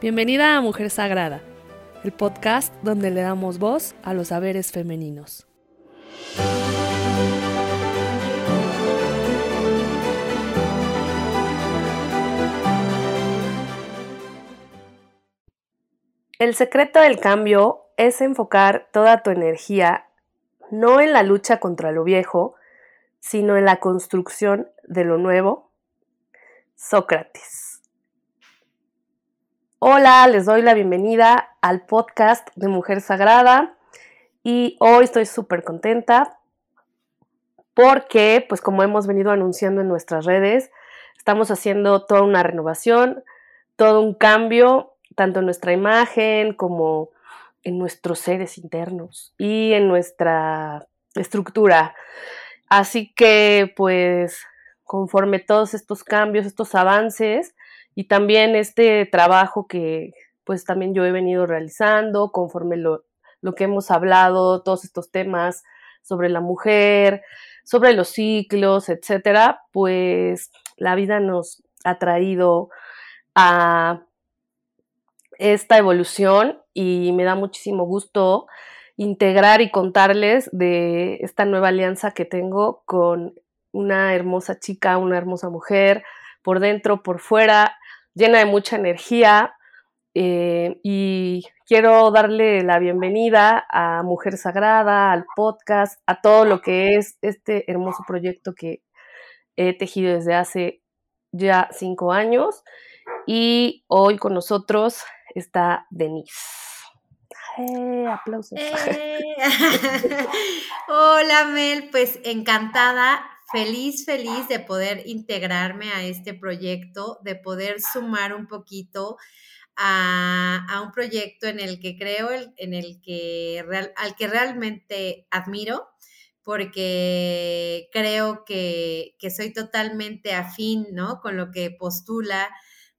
Bienvenida 0.00 0.56
a 0.56 0.62
Mujer 0.62 0.88
Sagrada, 0.88 1.42
el 2.04 2.12
podcast 2.12 2.72
donde 2.82 3.10
le 3.10 3.20
damos 3.20 3.58
voz 3.58 3.94
a 4.02 4.14
los 4.14 4.28
saberes 4.28 4.72
femeninos. 4.72 5.46
El 16.38 16.54
secreto 16.54 17.02
del 17.02 17.20
cambio 17.20 17.82
es 17.98 18.22
enfocar 18.22 18.88
toda 18.92 19.22
tu 19.22 19.28
energía 19.28 20.06
no 20.70 21.02
en 21.02 21.12
la 21.12 21.22
lucha 21.22 21.60
contra 21.60 21.92
lo 21.92 22.04
viejo, 22.04 22.54
sino 23.18 23.58
en 23.58 23.66
la 23.66 23.80
construcción 23.80 24.70
de 24.84 25.04
lo 25.04 25.18
nuevo. 25.18 25.70
Sócrates. 26.74 27.69
Hola, 29.82 30.26
les 30.26 30.44
doy 30.44 30.60
la 30.60 30.74
bienvenida 30.74 31.56
al 31.62 31.86
podcast 31.86 32.46
de 32.54 32.68
Mujer 32.68 33.00
Sagrada 33.00 33.78
y 34.42 34.76
hoy 34.78 35.04
estoy 35.04 35.24
súper 35.24 35.64
contenta 35.64 36.38
porque, 37.72 38.44
pues 38.46 38.60
como 38.60 38.82
hemos 38.82 39.06
venido 39.06 39.30
anunciando 39.30 39.80
en 39.80 39.88
nuestras 39.88 40.26
redes, 40.26 40.70
estamos 41.16 41.50
haciendo 41.50 42.04
toda 42.04 42.20
una 42.20 42.42
renovación, 42.42 43.24
todo 43.76 44.02
un 44.02 44.12
cambio, 44.12 44.92
tanto 45.16 45.38
en 45.38 45.46
nuestra 45.46 45.72
imagen 45.72 46.52
como 46.52 47.08
en 47.62 47.78
nuestros 47.78 48.18
seres 48.18 48.58
internos 48.58 49.32
y 49.38 49.72
en 49.72 49.88
nuestra 49.88 50.88
estructura. 51.14 51.94
Así 52.68 53.14
que, 53.14 53.72
pues, 53.74 54.42
conforme 54.84 55.38
todos 55.38 55.72
estos 55.72 56.04
cambios, 56.04 56.44
estos 56.44 56.74
avances, 56.74 57.54
y 57.94 58.04
también 58.04 58.56
este 58.56 59.06
trabajo 59.06 59.66
que 59.66 60.12
pues 60.44 60.64
también 60.64 60.94
yo 60.94 61.04
he 61.04 61.12
venido 61.12 61.46
realizando 61.46 62.32
conforme 62.32 62.76
lo, 62.76 63.04
lo 63.40 63.54
que 63.54 63.64
hemos 63.64 63.90
hablado, 63.90 64.62
todos 64.62 64.84
estos 64.84 65.10
temas 65.10 65.62
sobre 66.02 66.28
la 66.28 66.40
mujer, 66.40 67.22
sobre 67.64 67.92
los 67.92 68.08
ciclos, 68.08 68.88
etcétera, 68.88 69.62
pues 69.72 70.50
la 70.76 70.94
vida 70.94 71.20
nos 71.20 71.62
ha 71.84 71.98
traído 71.98 72.70
a 73.34 74.02
esta 75.38 75.78
evolución 75.78 76.60
y 76.74 77.12
me 77.12 77.24
da 77.24 77.34
muchísimo 77.34 77.84
gusto 77.84 78.46
integrar 78.96 79.60
y 79.62 79.70
contarles 79.70 80.50
de 80.52 81.18
esta 81.22 81.46
nueva 81.46 81.68
alianza 81.68 82.10
que 82.10 82.26
tengo 82.26 82.82
con 82.84 83.34
una 83.72 84.14
hermosa 84.14 84.58
chica, 84.58 84.98
una 84.98 85.16
hermosa 85.16 85.48
mujer, 85.48 86.04
por 86.42 86.60
dentro, 86.60 87.02
por 87.02 87.20
fuera, 87.20 87.78
llena 88.20 88.38
de 88.38 88.44
mucha 88.44 88.76
energía. 88.76 89.54
Eh, 90.12 90.78
y 90.82 91.46
quiero 91.66 92.10
darle 92.10 92.62
la 92.62 92.78
bienvenida 92.78 93.64
a 93.70 94.02
Mujer 94.02 94.36
Sagrada, 94.36 95.12
al 95.12 95.24
podcast, 95.34 96.00
a 96.06 96.20
todo 96.20 96.44
lo 96.44 96.60
que 96.60 96.96
es 96.96 97.16
este 97.22 97.70
hermoso 97.70 98.04
proyecto 98.06 98.54
que 98.54 98.82
he 99.56 99.76
tejido 99.76 100.14
desde 100.14 100.34
hace 100.34 100.82
ya 101.32 101.68
cinco 101.72 102.12
años. 102.12 102.62
Y 103.26 103.84
hoy 103.88 104.18
con 104.18 104.34
nosotros 104.34 105.02
está 105.34 105.86
Denise. 105.90 106.34
Eh, 107.58 108.06
aplausos. 108.06 108.58
Eh. 108.58 109.18
Hola 110.88 111.44
Mel, 111.46 111.88
pues 111.90 112.18
encantada 112.24 113.22
feliz, 113.52 114.04
feliz 114.04 114.48
de 114.48 114.60
poder 114.60 115.02
integrarme 115.06 115.90
a 115.92 116.04
este 116.04 116.34
proyecto, 116.34 117.18
de 117.22 117.36
poder 117.36 117.80
sumar 117.80 118.34
un 118.34 118.46
poquito 118.46 119.16
a, 119.76 120.82
un 120.84 120.92
proyecto 120.92 121.46
en 121.46 121.60
el 121.60 121.80
que 121.80 121.96
creo, 121.96 122.28
en 122.56 122.74
el 122.74 123.00
que 123.00 123.64
al 123.96 124.14
que 124.16 124.28
realmente 124.28 125.26
admiro, 125.30 125.88
porque 126.42 127.88
creo 127.92 128.44
que, 128.44 129.14
que 129.18 129.30
soy 129.30 129.52
totalmente 129.52 130.32
afín, 130.32 130.86
¿no? 130.92 131.20
Con 131.20 131.36
lo 131.36 131.50
que 131.50 131.70
postula 131.70 132.48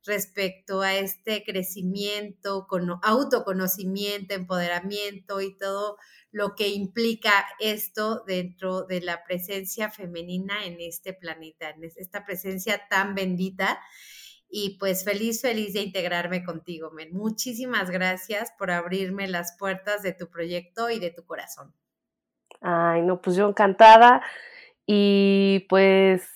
respecto 0.06 0.82
a 0.82 0.96
este 0.96 1.44
crecimiento, 1.44 2.66
con 2.68 2.90
autoconocimiento, 3.04 4.34
empoderamiento 4.34 5.42
y 5.42 5.58
todo 5.58 5.98
lo 6.32 6.56
que 6.56 6.70
implica 6.70 7.46
esto 7.60 8.24
dentro 8.26 8.84
de 8.84 9.02
la 9.02 9.24
presencia 9.24 9.90
femenina 9.90 10.66
en 10.66 10.78
este 10.80 11.14
planeta, 11.14 11.70
en 11.70 11.84
esta 11.84 12.26
presencia 12.26 12.88
tan 12.90 13.16
bendita. 13.16 13.80
Y 14.50 14.78
pues 14.80 15.06
feliz, 15.06 15.42
feliz 15.42 15.74
de 15.74 15.82
integrarme 15.82 16.44
contigo, 16.44 16.92
Men. 16.92 17.14
Muchísimas 17.14 17.90
gracias 17.90 18.52
por 18.58 18.72
abrirme 18.72 19.28
las 19.28 19.56
puertas 19.58 20.02
de 20.02 20.14
tu 20.14 20.30
proyecto 20.30 20.90
y 20.90 21.00
de 21.00 21.12
tu 21.12 21.26
corazón. 21.26 21.74
Ay, 22.60 23.02
no, 23.02 23.22
pues 23.22 23.38
yo 23.38 23.48
encantada. 23.48 24.22
Y 24.86 25.66
pues, 25.70 26.28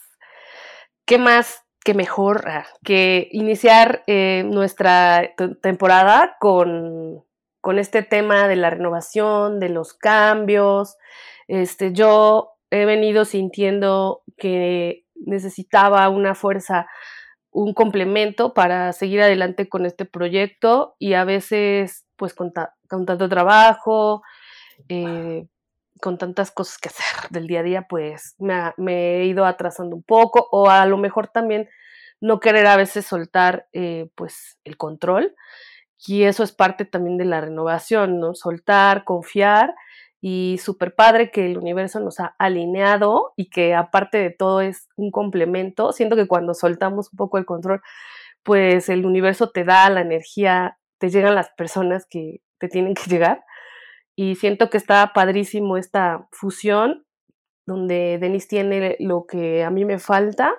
¿qué 1.05 1.17
más 1.17 1.64
que 1.85 1.93
mejor 1.93 2.43
ah, 2.49 2.65
que 2.83 3.29
iniciar 3.31 4.03
eh, 4.07 4.43
nuestra 4.45 5.33
temporada 5.61 6.35
con 6.41 7.23
con 7.65 7.79
este 7.79 8.03
tema 8.03 8.47
de 8.47 8.57
la 8.57 8.69
renovación, 8.69 9.59
de 9.59 9.69
los 9.69 9.95
cambios. 9.95 10.97
Este, 11.47 11.93
yo 11.93 12.51
he 12.69 12.85
venido 12.85 13.25
sintiendo 13.25 14.21
que 14.37 15.07
necesitaba 15.15 16.07
una 16.09 16.35
fuerza, 16.35 16.85
un 17.49 17.73
complemento 17.73 18.53
para 18.53 18.93
seguir 18.93 19.19
adelante 19.19 19.67
con 19.67 19.87
este 19.87 20.05
proyecto 20.05 20.95
y 20.99 21.13
a 21.13 21.23
veces, 21.23 22.05
pues 22.17 22.35
con, 22.35 22.53
tanto 22.53 23.29
trabajo, 23.29 24.21
eh, 24.87 25.47
con 26.01 26.17
tantas 26.17 26.51
cosas 26.51 26.77
que 26.77 26.89
hacer 26.89 27.29
del 27.29 27.47
día 27.47 27.61
a 27.61 27.63
día, 27.63 27.87
pues 27.87 28.35
me, 28.39 29.21
he 29.21 29.25
ido 29.25 29.45
atrasando 29.45 29.95
un 29.95 30.03
poco 30.03 30.47
o 30.51 30.69
a 30.69 30.85
lo 30.85 30.97
mejor 30.97 31.27
también 31.27 31.69
no 32.21 32.39
querer 32.39 32.67
a 32.67 32.77
veces 32.77 33.05
soltar 33.05 33.67
eh, 33.73 34.09
pues 34.15 34.57
el 34.63 34.77
control 34.77 35.35
y 36.07 36.23
eso 36.23 36.43
es 36.43 36.51
parte 36.51 36.85
también 36.85 37.17
de 37.17 37.25
la 37.25 37.41
renovación, 37.41 38.19
¿no? 38.19 38.35
Soltar, 38.35 39.03
confiar 39.05 39.73
y 40.21 40.57
súper 40.61 40.95
padre 40.95 41.31
que 41.31 41.45
el 41.45 41.57
universo 41.57 41.99
nos 41.99 42.19
ha 42.19 42.35
alineado 42.39 43.33
y 43.35 43.49
que 43.49 43.73
aparte 43.75 44.17
de 44.17 44.31
todo 44.31 44.61
es 44.61 44.87
un 44.95 45.11
complemento. 45.11 45.93
Siento 45.93 46.15
que 46.15 46.27
cuando 46.27 46.53
soltamos 46.53 47.11
un 47.11 47.17
poco 47.17 47.37
el 47.37 47.45
control, 47.45 47.81
pues 48.43 48.89
el 48.89 49.05
universo 49.05 49.49
te 49.49 49.63
da 49.63 49.89
la 49.89 50.01
energía, 50.01 50.77
te 50.99 51.09
llegan 51.09 51.35
las 51.35 51.49
personas 51.51 52.05
que 52.09 52.41
te 52.59 52.67
tienen 52.67 52.93
que 52.93 53.09
llegar. 53.09 53.43
Y 54.15 54.35
siento 54.35 54.69
que 54.69 54.77
está 54.77 55.11
padrísimo 55.13 55.77
esta 55.77 56.27
fusión 56.31 57.05
donde 57.65 58.17
Denis 58.19 58.47
tiene 58.47 58.95
lo 58.99 59.25
que 59.25 59.63
a 59.63 59.69
mí 59.69 59.85
me 59.85 59.99
falta 59.99 60.53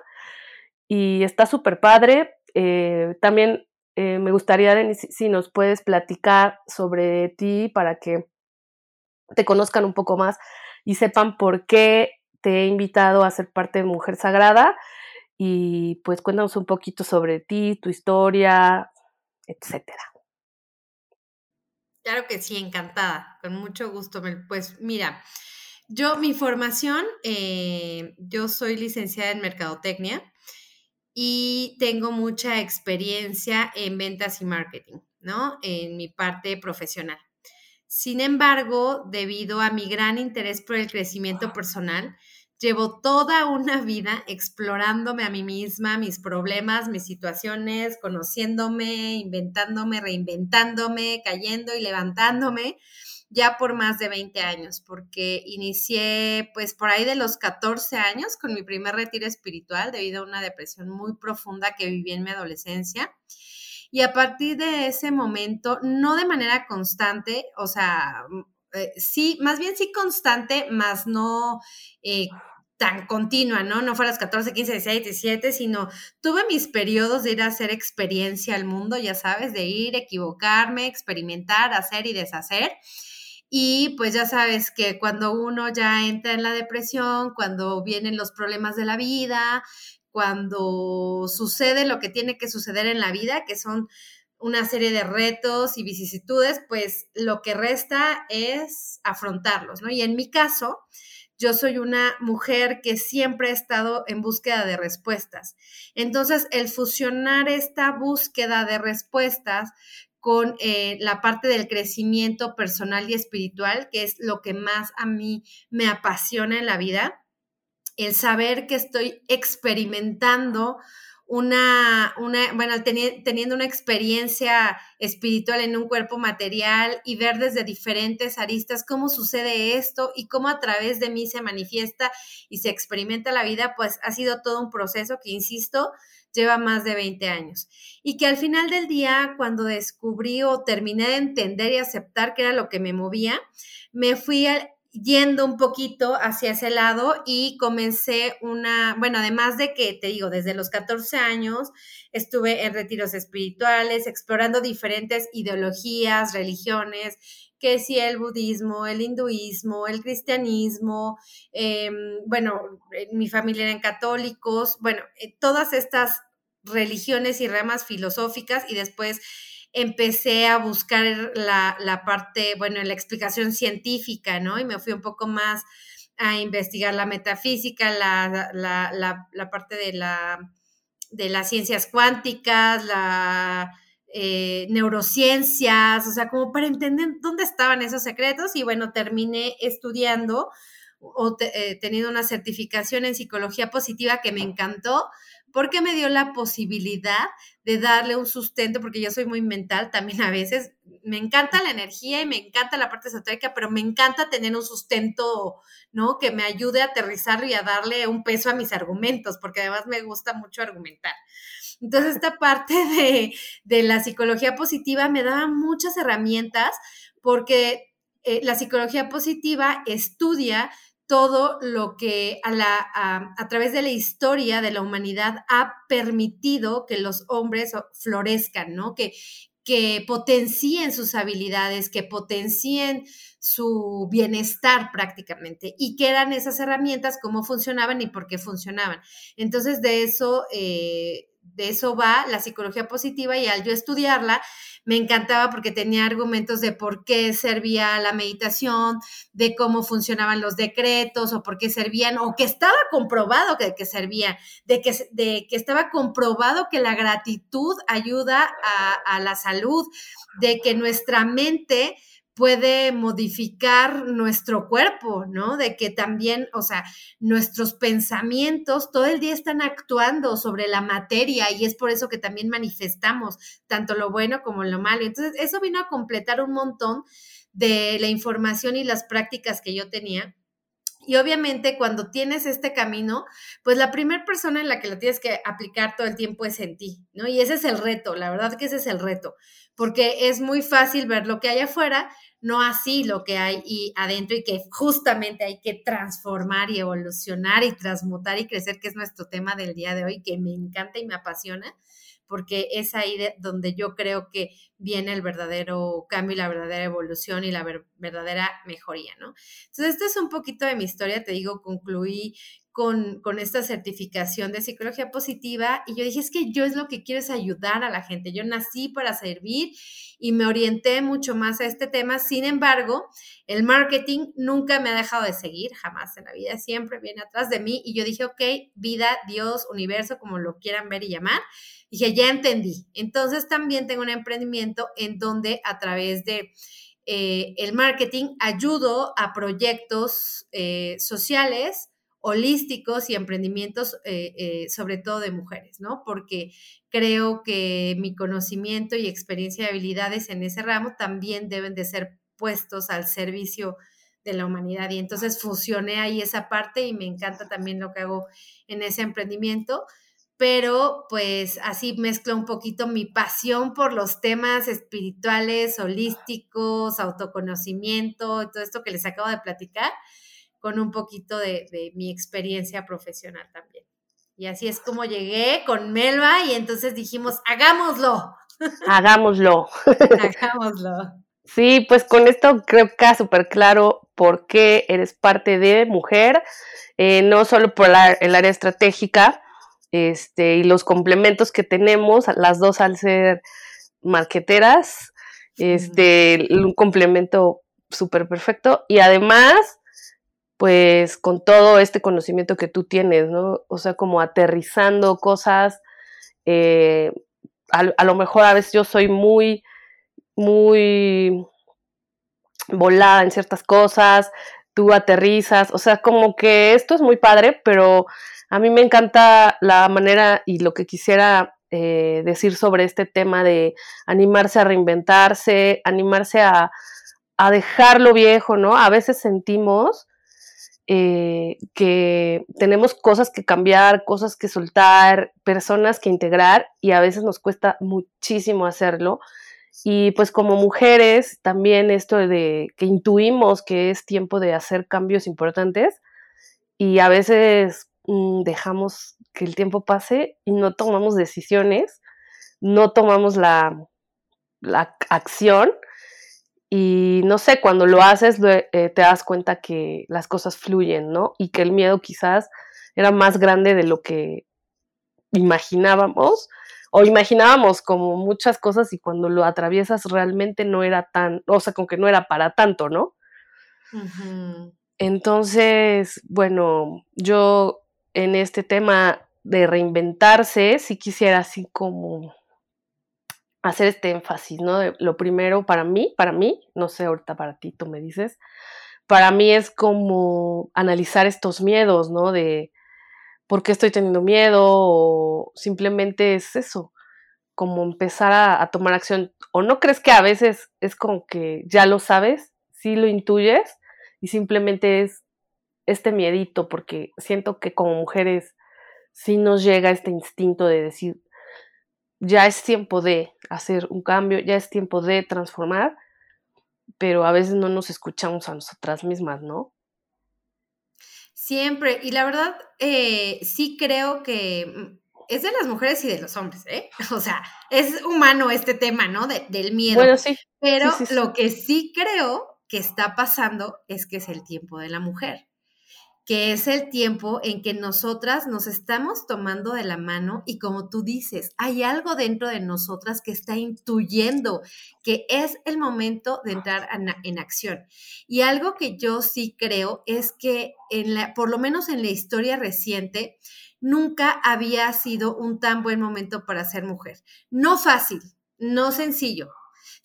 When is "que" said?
7.95-8.29, 22.25-22.41, 61.77-61.87, 84.71-84.99, 91.99-92.09, 92.37-92.49, 93.45-93.55, 97.41-97.53, 102.81-102.97, 113.91-114.03, 114.41-114.53, 118.67-118.75, 135.21-135.31, 138.17-138.27, 142.35-142.43, 142.69-142.79, 149.73-149.93, 157.59-157.79, 194.23-194.31, 206.19-206.29, 221.95-222.39, 226.85-226.99, 228.93-229.13, 229.63-230.03, 231.89-232.03, 235.95-236.09, 252.37-252.45, 253.57-253.85, 254.81-255.09, 255.49-255.55, 256.71-256.79, 260.61-260.73, 265.75-265.89, 272.09-272.19, 279.59-279.73, 284.81-284.89, 285.21-285.39, 288.57-288.65, 291.39-291.47, 293.23-293.37, 294.43-294.61, 295.59-295.73, 298.79-298.89, 300.21-300.37, 304.31-304.51, 316.29-316.51, 316.87-317.01, 347.43-347.95, 357.93-358.01, 368.83-368.91, 382.89-382.97, 391.53-391.63, 402.57-402.67, 416.35-416.75, 420.73-420.85, 431.73-432.45, 433.29-433.43, 434.37-434.47, 435.99-436.09, 442.77-442.85, 443.61-443.89, 449.33-449.43, 459.61-460.05, 461.49-461.61, 464.01-464.45, 471.87-471.97, 499.99-500.11, 501.25-501.63, 507.59-507.73, 524.23-524.65, 531.33-531.49, 532.67-532.77, 534.07-534.17, 536.27-536.51, 537.61-537.73, 543.21-543.31, 545.03-545.25, 548.75-548.97, 550.33-550.75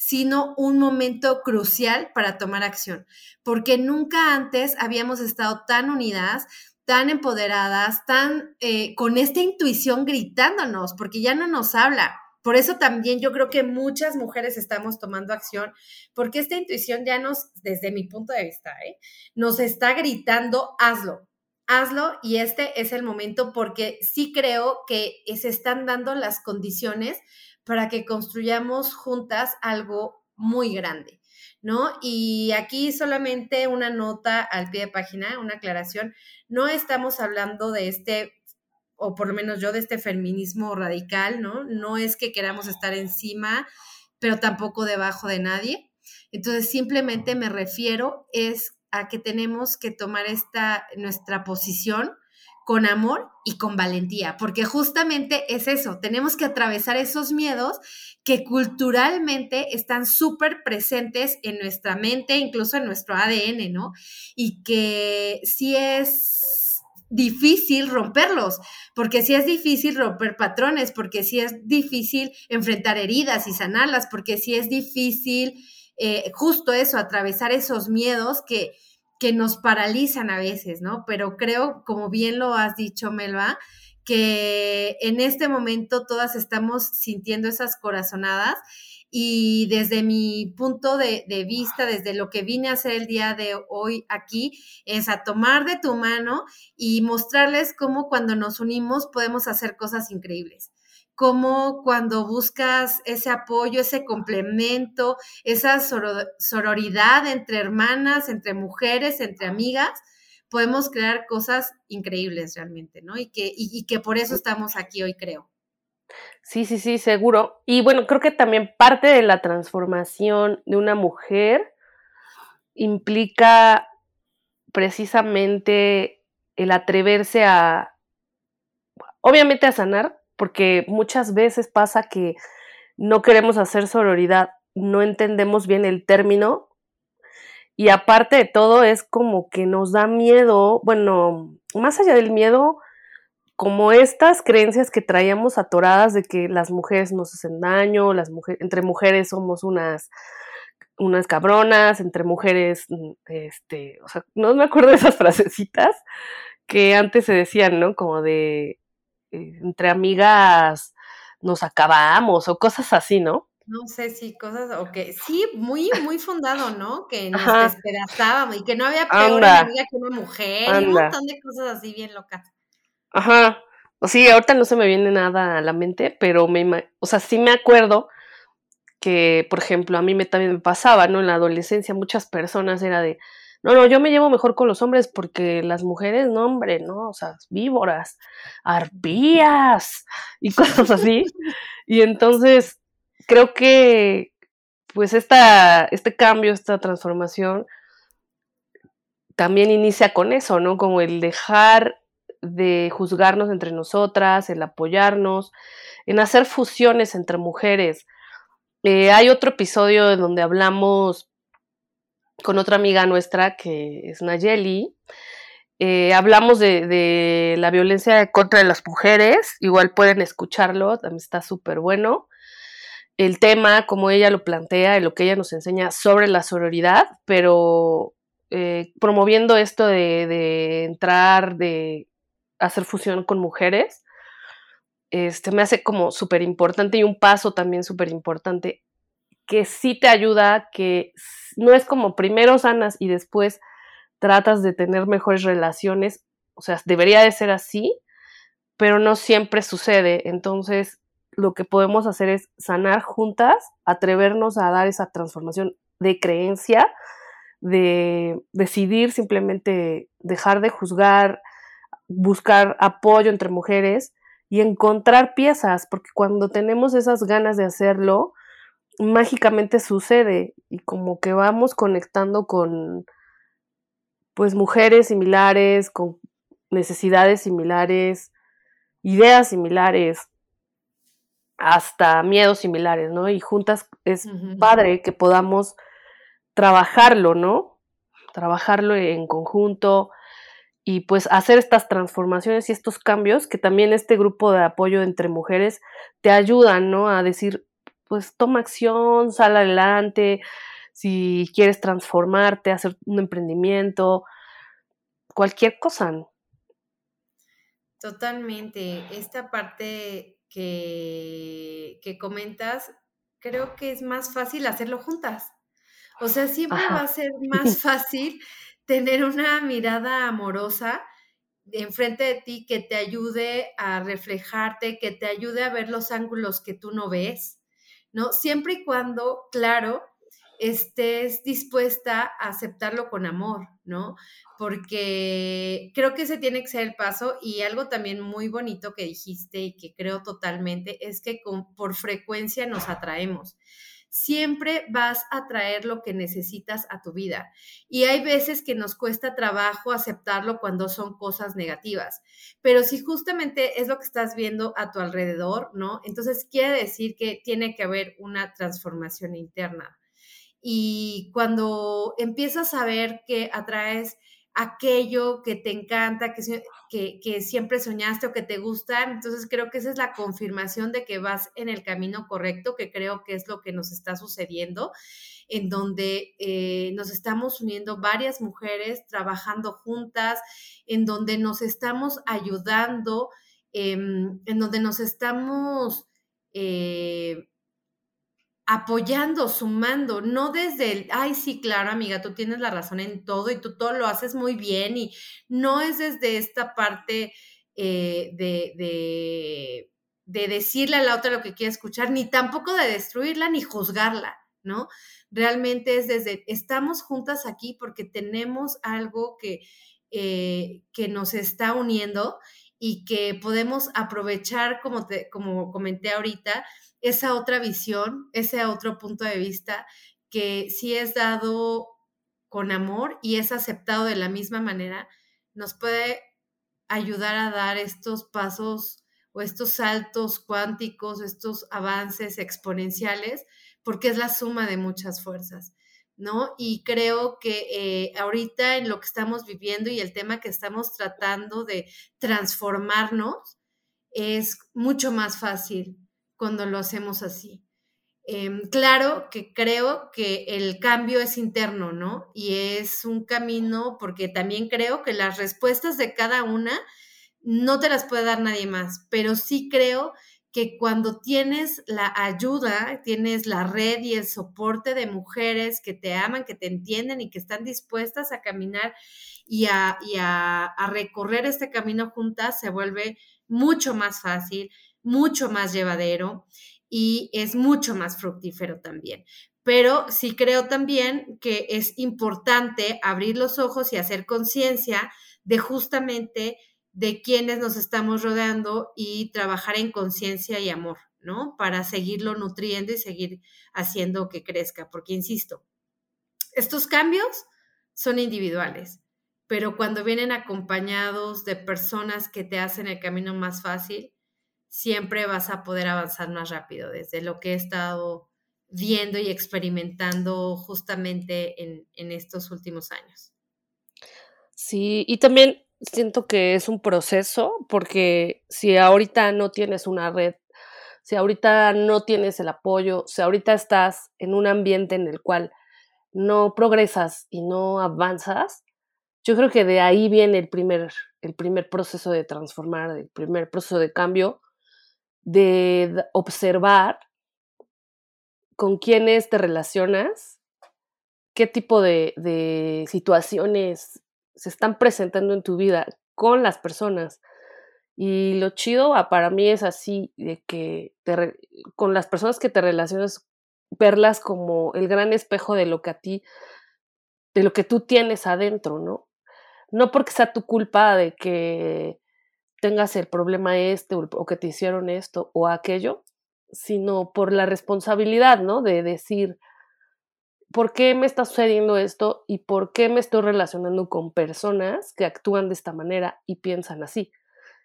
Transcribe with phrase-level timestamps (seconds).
[0.05, 3.07] sino un momento crucial para tomar acción,
[3.45, 6.49] porque nunca antes habíamos estado tan unidas,
[6.85, 12.19] tan empoderadas, tan eh, con esta intuición gritándonos, porque ya no nos habla.
[12.43, 15.73] Por eso también yo creo que muchas mujeres estamos tomando acción,
[16.15, 18.97] porque esta intuición ya nos, desde mi punto de vista, ¿eh?
[19.37, 21.29] nos está gritando, hazlo,
[21.69, 27.21] hazlo y este es el momento porque sí creo que se están dando las condiciones
[27.65, 31.21] para que construyamos juntas algo muy grande,
[31.61, 31.91] ¿no?
[32.01, 36.15] Y aquí solamente una nota al pie de página, una aclaración,
[36.49, 38.33] no estamos hablando de este,
[38.97, 41.65] o por lo menos yo, de este feminismo radical, ¿no?
[41.65, 43.69] No es que queramos estar encima,
[44.19, 45.91] pero tampoco debajo de nadie.
[46.33, 52.17] Entonces, simplemente me refiero es a que tenemos que tomar esta, nuestra posición
[52.65, 57.79] con amor y con valentía, porque justamente es eso, tenemos que atravesar esos miedos
[58.25, 63.93] que culturalmente están súper presentes en nuestra mente, incluso en nuestro ADN, ¿no?
[64.37, 68.59] Y que sí es difícil romperlos,
[68.95, 74.39] porque sí es difícil romper patrones, porque sí es difícil enfrentar heridas y sanarlas, porque
[74.39, 75.67] sí es difícil
[75.99, 78.73] eh, justo eso, atravesar esos miedos que
[79.23, 81.05] que nos paralizan a veces, ¿no?
[81.07, 83.57] Pero creo, como bien lo has dicho, Melba,
[84.05, 88.57] que en este momento todas estamos sintiendo esas corazonadas
[89.13, 93.55] y desde mi punto de, vista, desde lo que vine a hacer el día de
[93.69, 96.43] hoy aquí, es a tomar de tu mano
[96.77, 100.73] y mostrarles cómo cuando nos unimos podemos hacer cosas increíbles
[101.15, 105.79] cómo cuando buscas ese apoyo, ese complemento, esa
[106.39, 109.91] sororidad entre hermanas, entre mujeres, entre amigas,
[110.49, 113.17] podemos crear cosas increíbles realmente, ¿no?
[113.17, 115.49] Y que, y que por eso estamos aquí hoy, creo.
[116.43, 117.63] Sí, sí, sí, seguro.
[117.67, 121.75] Y bueno, creo que también parte de la transformación de una mujer
[122.75, 123.89] implica
[124.73, 126.25] precisamente
[126.57, 127.97] el atreverse a,
[129.21, 132.35] obviamente a sanar, porque muchas veces pasa que
[132.97, 136.69] no queremos hacer sororidad, no entendemos bien el término
[137.77, 142.79] y aparte de todo es como que nos da miedo, bueno, más allá del miedo,
[143.55, 148.61] como estas creencias que traíamos atoradas de que las mujeres nos hacen daño, las mujeres,
[148.61, 150.11] entre mujeres somos unas,
[150.99, 155.15] unas cabronas, entre mujeres, mm, este, o sea, no me acuerdo de esas
[155.53, 155.95] frasecitas
[156.67, 157.95] que antes se decían, ¿no?
[157.95, 158.81] Como de,
[159.33, 160.95] entre amigas
[161.41, 163.49] nos acabamos o cosas así, ¿no?
[163.67, 167.07] No sé si cosas, o que sí, muy, muy fundado, ¿no?
[167.09, 171.27] Que nos despedazábamos y que no había peor amiga que una mujer, y un montón
[171.27, 172.43] de cosas así bien locas.
[173.13, 173.63] Ajá.
[174.01, 177.21] O sí, ahorita no se me viene nada a la mente, pero me, o sea,
[177.21, 178.09] sí me acuerdo
[178.99, 181.21] que, por ejemplo, a mí me, también me pasaba, ¿no?
[181.21, 183.19] En la adolescencia muchas personas era de,
[183.63, 187.11] no, no, yo me llevo mejor con los hombres porque las mujeres, no, hombre, ¿no?
[187.11, 188.19] O sea, víboras,
[188.65, 190.05] arpías
[190.41, 191.25] y cosas así.
[191.87, 192.81] y entonces,
[193.29, 194.33] creo que,
[194.95, 197.67] pues, esta, este cambio, esta transformación,
[199.37, 200.77] también inicia con eso, ¿no?
[200.77, 201.97] Como el dejar
[202.43, 205.53] de juzgarnos entre nosotras, el apoyarnos,
[206.07, 208.07] en hacer fusiones entre mujeres.
[208.83, 211.32] Eh, hay otro episodio en donde hablamos
[212.43, 214.95] con otra amiga nuestra que es Nayeli.
[215.79, 222.29] Eh, hablamos de, la violencia contra las mujeres, igual pueden escucharlo, también está súper bueno.
[223.17, 227.07] El tema, como ella lo plantea, y lo que ella nos enseña sobre la sororidad,
[227.25, 228.15] pero
[228.51, 232.07] eh, promoviendo esto de, entrar, de
[232.59, 234.05] hacer fusión con mujeres,
[235.11, 238.83] este, me hace como súper importante y un paso también súper importante
[239.47, 241.13] que sí te ayuda, que
[241.57, 243.61] no es como primero sanas y después
[244.19, 246.25] tratas de tener mejores relaciones,
[246.55, 247.99] o sea, debería de ser así,
[248.77, 250.29] pero no siempre sucede.
[250.29, 251.01] Entonces,
[251.33, 256.93] lo que podemos hacer es sanar juntas, atrevernos a dar esa transformación de creencia,
[257.61, 261.41] de decidir simplemente dejar de juzgar,
[262.09, 264.13] buscar apoyo entre mujeres
[264.49, 268.35] y encontrar piezas, porque cuando tenemos esas ganas de hacerlo,
[269.03, 273.05] mágicamente sucede y como que vamos conectando con
[274.35, 276.19] pues mujeres similares, con
[276.71, 278.33] necesidades similares,
[279.03, 280.29] ideas similares,
[281.59, 283.29] hasta miedos similares, ¿no?
[283.29, 284.27] Y juntas es
[284.59, 285.77] padre que podamos
[286.55, 287.79] trabajarlo, ¿no?
[288.33, 290.11] Trabajarlo en conjunto,
[290.85, 295.29] y pues hacer estas transformaciones y estos cambios que también este grupo de apoyo entre
[295.29, 295.81] mujeres
[296.21, 297.09] te ayudan, ¿no?
[297.09, 297.65] A decir,
[298.13, 300.43] pues toma acción, sal adelante,
[300.93, 304.25] si quieres transformarte, hacer un emprendimiento,
[305.33, 306.13] cualquier cosa.
[307.99, 309.03] Totalmente.
[309.17, 312.93] Esta parte que, que comentas,
[313.39, 315.51] creo que es más fácil hacerlo juntas.
[316.21, 318.43] O sea, siempre va a ser más fácil
[318.85, 321.03] tener una mirada amorosa
[321.65, 326.61] enfrente de ti que te ayude a reflejarte, que te ayude a ver los ángulos
[326.61, 327.62] que tú no ves,
[328.13, 328.33] ¿no?
[328.33, 330.03] Siempre y cuando, claro,
[330.59, 334.15] estés dispuesta a aceptarlo con amor, ¿no?
[334.59, 339.05] Porque creo que ese tiene que ser el paso y algo también muy bonito que
[339.05, 341.41] dijiste y que creo totalmente es que
[341.77, 343.57] por frecuencia nos atraemos
[344.13, 347.51] siempre vas a traer lo que necesitas a tu vida.
[347.89, 352.21] Y hay veces que nos cuesta trabajo aceptarlo cuando son cosas negativas.
[352.61, 356.03] Pero si justamente es lo que estás viendo a tu alrededor, ¿no?
[356.05, 359.99] Entonces quiere decir que tiene que haber una transformación interna.
[360.61, 364.19] Y cuando empiezas a ver que atraes
[364.55, 369.05] aquello que te encanta, que, que, siempre soñaste o que te gusta.
[369.05, 372.91] Entonces creo que esa es la confirmación de que vas en el camino correcto, que
[372.91, 374.93] creo que es lo que nos está sucediendo,
[375.49, 380.41] en donde eh, nos estamos uniendo varias mujeres trabajando juntas,
[380.87, 383.31] en donde nos estamos ayudando,
[383.73, 386.07] em, en donde nos estamos...
[386.55, 387.49] Eh,
[388.67, 393.51] apoyando, sumando, no desde el, ay, sí, claro, amiga, tú tienes la razón en todo
[393.51, 395.15] y tú todo lo haces muy bien y
[395.49, 397.33] no es desde esta parte
[397.75, 399.91] eh, de, de,
[400.27, 404.37] de, decirle a la otra lo que quiere escuchar, ni tampoco de destruirla ni juzgarla,
[404.63, 404.89] ¿no?
[405.31, 409.61] Realmente es desde, estamos juntas aquí porque tenemos algo que
[410.15, 412.39] eh, que nos está uniendo
[412.79, 416.67] y que podemos aprovechar, como, te, como comenté ahorita,
[417.03, 419.87] esa otra visión, ese otro punto de vista
[420.31, 421.89] que si es dado
[422.49, 425.09] con amor y es aceptado de la misma manera,
[425.53, 426.23] nos puede
[426.89, 433.45] ayudar a dar estos pasos o estos saltos cuánticos, estos avances exponenciales,
[433.83, 435.75] porque es la suma de muchas fuerzas.
[436.17, 436.55] ¿no?
[436.57, 440.95] Y creo que eh, ahorita en lo que estamos viviendo y el tema que estamos
[440.95, 443.59] tratando de transformarnos
[444.11, 446.02] es mucho más fácil
[446.43, 447.63] cuando lo hacemos así.
[448.25, 452.33] Em, claro que creo que el cambio es interno, ¿no?
[452.35, 456.73] Y es un camino porque también creo que las respuestas de cada una
[457.43, 460.15] no te las puede dar nadie más, pero sí creo
[460.51, 466.15] que cuando tienes la ayuda, tienes la red y el soporte de mujeres que te
[466.15, 468.97] aman, que te entienden y que están dispuestas a caminar
[469.47, 469.97] y a,
[470.77, 474.71] a, recorrer este camino juntas, se vuelve mucho más fácil,
[475.03, 476.47] mucho más llevadero
[476.89, 479.25] y es mucho más fructífero también.
[479.63, 485.13] Pero sí creo también que es importante abrir los ojos y hacer conciencia
[485.45, 486.59] de justamente
[486.93, 491.55] de quienes nos estamos rodeando y trabajar en conciencia y amor, ¿no?
[491.57, 493.41] Para seguirlo nutriendo y seguir
[493.73, 495.65] haciendo que crezca, porque insisto,
[496.53, 497.47] estos cambios
[497.95, 499.01] son individuales,
[499.47, 504.13] pero cuando vienen acompañados de personas que te hacen el camino más fácil,
[504.73, 508.31] siempre vas a poder avanzar más rápido, desde lo que he estado
[508.71, 513.35] viendo y experimentando justamente en, en estos últimos años.
[514.55, 520.37] Sí, y también siento que es un proceso porque si ahorita no tienes una red,
[521.03, 525.53] si ahorita no tienes el apoyo, si ahorita estás en un ambiente en el cual
[526.13, 528.65] no progresas y no avanzas,
[529.23, 533.51] yo creo que de ahí viene el primer, el primer proceso de transformar, el primer
[533.51, 534.41] proceso de cambio,
[535.23, 536.99] de observar
[538.57, 540.39] con quiénes te relacionas,
[541.35, 544.03] qué tipo de, de situaciones
[544.35, 547.21] se están presentando en tu vida con las personas.
[547.97, 550.95] Y lo chido ah, para mí es así, de que
[551.77, 553.29] con las personas que te relacionas,
[553.71, 556.23] verlas como el gran espejo de lo que a ti,
[557.35, 559.09] de lo que tú tienes adentro, ¿no?
[559.71, 561.99] No porque sea tu culpa de que
[562.63, 566.05] tengas el problema este o que te hicieron esto o aquello,
[566.53, 568.63] sino por la responsabilidad, ¿no?
[568.63, 569.37] De decir,
[570.53, 575.05] ¿por qué me está sucediendo esto y por qué me estoy relacionando con personas que
[575.05, 577.11] actúan de esta manera y piensan así?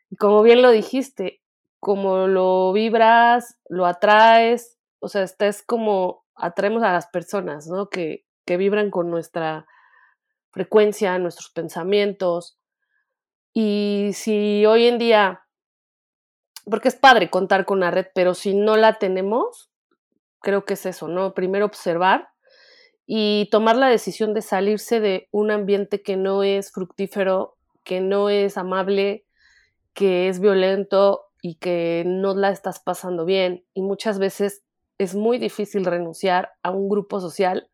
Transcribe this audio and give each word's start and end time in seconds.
Y 0.10 0.16
como 0.16 0.42
bien 0.42 0.64
lo 0.64 0.72
dijiste, 0.72 1.44
como 1.80 2.26
lo 2.26 2.74
vibras, 2.74 3.60
lo 3.70 3.86
atraes, 3.86 4.80
o 5.00 5.10
sea, 5.10 5.24
es 5.24 5.62
como 5.62 6.26
atraemos 6.34 6.82
a 6.82 6.92
las 6.92 7.06
personas, 7.06 7.68
¿no? 7.68 7.90
Que, 7.90 8.26
que 8.48 8.58
vibran 8.58 8.90
con 8.90 9.12
nuestra 9.12 9.68
frecuencia, 10.50 11.20
nuestros 11.20 11.52
pensamientos. 11.52 12.58
Y 13.60 14.12
si 14.14 14.68
hoy 14.68 14.86
en 14.86 15.00
día, 15.00 15.42
porque 16.70 16.90
es 16.90 16.96
padre 16.96 17.32
contar 17.32 17.66
con 17.66 17.80
la 17.80 17.90
red, 17.90 18.06
pero 18.14 18.36
si 18.36 18.54
no 18.54 18.78
la 18.78 19.00
tenemos, 19.00 19.72
creo 20.42 20.64
que 20.64 20.76
es 20.76 20.86
eso, 20.86 21.08
¿no? 21.08 21.34
Primero 21.34 21.66
observar 21.66 22.30
y 23.08 23.50
tomar 23.50 23.76
la 23.76 23.90
decisión 23.90 24.36
de 24.36 24.44
salirse 24.44 25.00
de 25.00 25.28
un 25.32 25.50
ambiente 25.50 26.04
que 26.04 26.18
no 26.18 26.44
es 26.44 26.72
fructífero, 26.72 27.58
que 27.84 28.00
no 28.00 28.30
es 28.30 28.60
amable, 28.60 29.26
que 29.96 30.30
es 30.30 30.40
violento 30.40 31.26
y 31.42 31.56
que 31.56 32.04
no 32.06 32.36
la 32.36 32.52
estás 32.52 32.80
pasando 32.80 33.26
bien. 33.26 33.66
Y 33.74 33.82
muchas 33.82 34.20
veces 34.20 34.66
es 35.00 35.16
muy 35.16 35.40
difícil 35.40 35.84
renunciar 35.84 36.52
a 36.62 36.70
un 36.70 36.90
grupo 36.90 37.20
social, 37.20 37.72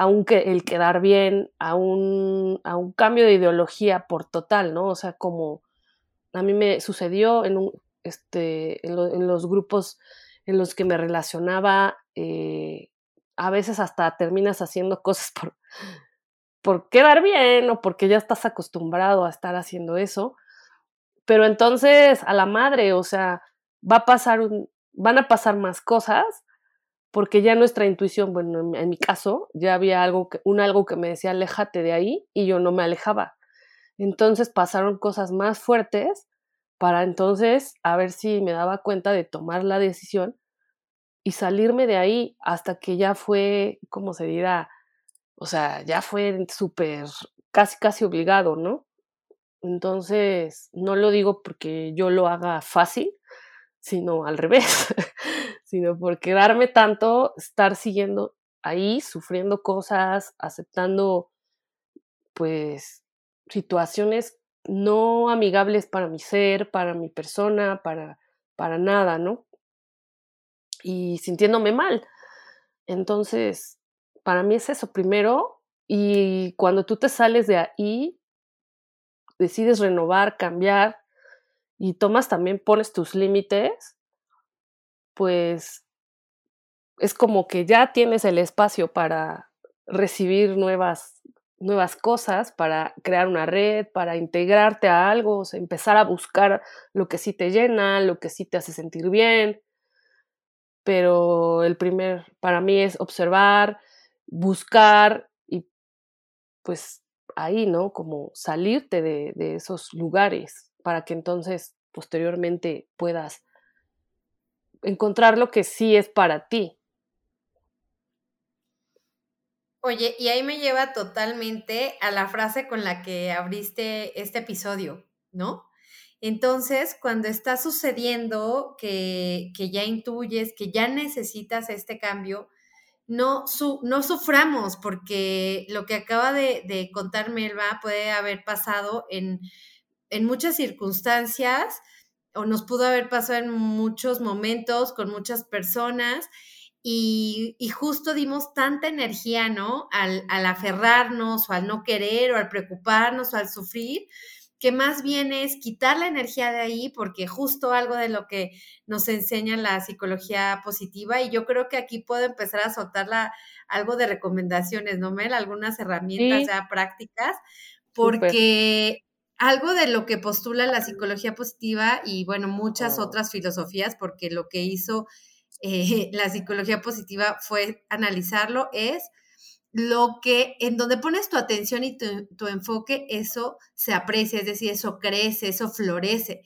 aunque 0.00 0.50
el 0.50 0.64
quedar 0.64 1.02
bien, 1.02 1.50
a 1.58 1.74
un, 1.74 2.58
a 2.64 2.74
un 2.74 2.90
cambio 2.90 3.26
de 3.26 3.34
ideología 3.34 4.06
por 4.08 4.24
total, 4.24 4.72
¿no? 4.72 4.86
O 4.86 4.94
sea, 4.94 5.12
como 5.12 5.60
a 6.32 6.42
mí 6.42 6.54
me 6.54 6.80
sucedió 6.80 7.44
en, 7.44 7.58
un, 7.58 7.72
este, 8.02 8.86
en, 8.86 9.26
los 9.26 9.46
grupos 9.46 9.98
en 10.46 10.56
los 10.56 10.74
que 10.74 10.86
me 10.86 10.96
relacionaba, 10.96 11.98
eh, 12.14 12.88
a 13.36 13.50
veces 13.50 13.78
hasta 13.78 14.16
terminas 14.16 14.62
haciendo 14.62 15.02
cosas 15.02 15.32
por, 15.38 15.54
por 16.62 16.88
quedar 16.88 17.22
bien 17.22 17.68
o 17.68 17.82
porque 17.82 18.08
ya 18.08 18.16
estás 18.16 18.46
acostumbrado 18.46 19.26
a 19.26 19.28
estar 19.28 19.54
haciendo 19.54 19.98
eso. 19.98 20.34
Pero 21.26 21.44
entonces, 21.44 22.22
a 22.24 22.32
la 22.32 22.46
madre, 22.46 22.94
o 22.94 23.02
sea, 23.02 23.42
va 23.84 23.96
a 23.96 24.04
pasar 24.06 24.40
un, 24.40 24.70
van 24.94 25.18
a 25.18 25.28
pasar 25.28 25.58
más 25.58 25.82
cosas 25.82 26.24
porque 27.10 27.42
ya 27.42 27.54
nuestra 27.54 27.86
intuición, 27.86 28.32
bueno, 28.32 28.74
en, 28.74 28.88
mi 28.88 28.96
caso, 28.96 29.48
ya 29.54 29.74
había 29.74 30.02
algo 30.02 30.28
que, 30.28 30.40
un 30.44 30.60
algo 30.60 30.84
que 30.86 30.96
me 30.96 31.08
decía, 31.08 31.32
aléjate 31.32 31.82
de 31.82 31.92
ahí, 31.92 32.26
y 32.32 32.46
yo 32.46 32.60
no 32.60 32.72
me 32.72 32.82
alejaba. 32.82 33.36
Entonces 33.98 34.50
pasaron 34.50 34.98
cosas 34.98 35.32
más 35.32 35.58
fuertes 35.58 36.26
para 36.78 37.02
entonces 37.02 37.74
a 37.82 37.96
ver 37.96 38.12
si 38.12 38.40
me 38.40 38.52
daba 38.52 38.78
cuenta 38.78 39.12
de 39.12 39.24
tomar 39.24 39.64
la 39.64 39.78
decisión 39.78 40.36
y 41.24 41.32
salirme 41.32 41.86
de 41.86 41.98
ahí 41.98 42.36
hasta 42.40 42.76
que 42.78 42.96
ya 42.96 43.14
fue, 43.14 43.78
como 43.90 44.14
se 44.14 44.24
dirá, 44.24 44.70
o 45.36 45.46
sea, 45.46 45.82
ya 45.82 46.02
fue 46.02 46.46
súper, 46.48 47.06
casi, 47.50 47.76
casi 47.78 48.04
obligado, 48.04 48.56
¿no? 48.56 48.86
Entonces, 49.62 50.70
no 50.72 50.96
lo 50.96 51.10
digo 51.10 51.42
porque 51.42 51.92
yo 51.94 52.08
lo 52.10 52.28
haga 52.28 52.62
fácil, 52.62 53.12
sino 53.80 54.24
al 54.26 54.38
revés, 54.38 54.64
sino 55.64 55.98
por 55.98 56.18
quedarme 56.18 56.68
tanto, 56.68 57.34
estar 57.36 57.76
siguiendo 57.76 58.34
ahí, 58.62 59.00
sufriendo 59.00 59.62
cosas, 59.62 60.34
aceptando, 60.38 61.30
pues, 62.34 63.02
situaciones 63.48 64.38
no 64.64 65.30
amigables 65.30 65.86
para 65.86 66.08
mi 66.08 66.18
ser, 66.18 66.70
para 66.70 66.94
mi 66.94 67.08
persona, 67.08 67.80
para, 67.82 68.18
para 68.56 68.78
nada, 68.78 69.18
¿no? 69.18 69.46
y 70.82 71.18
sintiéndome 71.18 71.72
mal. 71.72 72.06
Entonces, 72.86 73.78
para 74.22 74.42
mí 74.42 74.56
es 74.56 74.68
eso 74.68 74.92
primero. 74.92 75.62
Y 75.86 76.54
cuando 76.54 76.86
tú 76.86 76.96
te 76.96 77.08
sales 77.08 77.46
de 77.46 77.56
ahí, 77.56 78.18
decides 79.38 79.78
renovar, 79.80 80.36
cambiar 80.36 80.98
y 81.80 81.94
tomas 81.94 82.28
también, 82.28 82.60
pones 82.62 82.92
tus 82.92 83.14
límites, 83.14 83.96
pues 85.14 85.82
es 86.98 87.14
como 87.14 87.48
que 87.48 87.64
ya 87.64 87.92
tienes 87.94 88.26
el 88.26 88.36
espacio 88.36 88.92
para 88.92 89.50
recibir 89.86 90.58
nuevas 90.58 91.22
nuevas 91.58 91.96
cosas, 91.96 92.52
para 92.52 92.94
crear 93.02 93.28
una 93.28 93.44
red, 93.44 93.86
para 93.92 94.16
integrarte 94.16 94.88
a 94.88 95.10
algo, 95.10 95.42
empezar 95.52 95.98
a 95.98 96.04
buscar 96.04 96.62
lo 96.94 97.06
que 97.06 97.18
sí 97.18 97.34
te 97.34 97.50
llena, 97.50 98.00
lo 98.00 98.18
que 98.18 98.30
sí 98.30 98.46
te 98.46 98.56
hace 98.56 98.72
sentir 98.72 99.10
bien. 99.10 99.60
Pero 100.84 101.62
el 101.64 101.76
primer, 101.76 102.24
para 102.40 102.62
mí 102.62 102.80
es 102.80 102.98
observar, 102.98 103.78
buscar 104.26 105.28
y 105.46 105.66
pues 106.62 107.02
ahí, 107.36 107.66
¿no? 107.66 107.92
Como 107.92 108.30
salirte 108.32 109.02
de, 109.02 109.32
de 109.34 109.56
esos 109.56 109.92
lugares 109.92 110.69
para 110.82 111.04
que 111.04 111.14
entonces 111.14 111.74
posteriormente 111.92 112.88
puedas 112.96 113.42
encontrar 114.82 115.38
lo 115.38 115.50
que 115.50 115.64
sí 115.64 115.96
es 115.96 116.08
para 116.08 116.48
ti. 116.48 116.78
Oye, 119.82 120.14
y 120.18 120.28
ahí 120.28 120.42
me 120.42 120.58
lleva 120.58 120.92
totalmente 120.92 121.94
a 122.02 122.10
la 122.10 122.28
frase 122.28 122.68
con 122.68 122.84
la 122.84 123.02
que 123.02 123.32
abriste 123.32 124.20
este 124.20 124.40
episodio, 124.40 125.06
¿no? 125.32 125.64
Entonces, 126.20 126.96
cuando 127.00 127.28
está 127.28 127.56
sucediendo 127.56 128.76
que, 128.78 129.52
que 129.56 129.70
ya 129.70 129.84
intuyes, 129.84 130.52
que 130.54 130.70
ya 130.70 130.86
necesitas 130.86 131.70
este 131.70 131.98
cambio, 131.98 132.48
no, 133.06 133.44
no 133.82 134.02
suframos, 134.02 134.76
porque 134.76 135.66
lo 135.70 135.86
que 135.86 135.94
acaba 135.94 136.34
de, 136.34 136.62
de 136.66 136.90
contar 136.92 137.30
Melba 137.30 137.80
puede 137.80 138.10
haber 138.10 138.44
pasado 138.44 139.06
en, 139.08 139.40
en 140.10 140.24
muchas 140.24 140.56
circunstancias 140.56 141.80
o 142.34 142.44
nos 142.44 142.62
pudo 142.62 142.86
haber 142.86 143.08
pasado 143.08 143.40
en 143.40 143.50
muchos 143.50 144.20
momentos 144.20 144.92
con 144.92 145.10
muchas 145.10 145.44
personas 145.44 146.28
y, 146.82 147.56
justo 147.74 148.14
dimos 148.14 148.54
tanta 148.54 148.88
energía, 148.88 149.48
¿no? 149.48 149.88
Al, 149.92 150.24
aferrarnos 150.46 151.48
o 151.50 151.52
al 151.52 151.66
no 151.66 151.82
querer 151.82 152.32
o 152.32 152.36
al 152.36 152.48
preocuparnos 152.48 153.34
o 153.34 153.36
al 153.36 153.50
sufrir, 153.50 154.08
que 154.58 154.72
más 154.72 155.02
bien 155.02 155.32
es 155.32 155.56
quitar 155.56 155.98
la 155.98 156.06
energía 156.06 156.52
de 156.52 156.60
ahí, 156.60 156.88
porque 156.90 157.26
justo 157.26 157.72
algo 157.72 157.96
de 157.96 158.08
lo 158.08 158.26
que 158.26 158.52
nos 158.86 159.08
enseña 159.08 159.56
la 159.56 159.80
psicología 159.80 160.60
positiva, 160.64 161.20
y 161.20 161.30
yo 161.30 161.44
creo 161.44 161.68
que 161.68 161.76
aquí 161.76 161.98
puedo 162.00 162.24
empezar 162.24 162.60
a 162.60 162.72
soltar 162.72 163.08
algo 163.68 163.96
de 163.96 164.06
recomendaciones, 164.06 164.98
¿no, 164.98 165.12
Mel? 165.12 165.34
Algunas 165.34 165.78
herramientas 165.78 166.46
ya 166.46 166.66
prácticas, 166.68 167.36
porque 167.92 169.04
algo 169.40 169.72
de 169.72 169.88
lo 169.88 170.04
que 170.04 170.18
postula 170.18 170.66
la 170.66 170.82
psicología 170.82 171.34
positiva 171.34 172.02
y, 172.04 172.24
bueno, 172.26 172.46
muchas 172.46 172.98
oh. 172.98 173.04
otras 173.04 173.32
filosofías, 173.32 173.96
porque 173.98 174.30
lo 174.30 174.48
que 174.48 174.62
hizo 174.62 175.08
eh, 175.62 176.10
la 176.12 176.28
psicología 176.28 176.82
positiva 176.82 177.38
fue 177.40 177.84
analizarlo, 177.88 178.68
es 178.72 179.02
lo 179.72 180.18
que 180.22 180.56
en 180.60 180.76
donde 180.76 180.98
pones 180.98 181.30
tu 181.30 181.38
atención 181.38 181.84
y 181.84 181.96
tu, 181.96 182.46
enfoque, 182.48 183.06
eso 183.08 183.56
se 183.74 183.94
aprecia, 183.94 184.40
es 184.40 184.46
decir, 184.46 184.70
eso 184.70 184.98
crece, 184.98 185.48
eso 185.48 185.70
florece, 185.70 186.42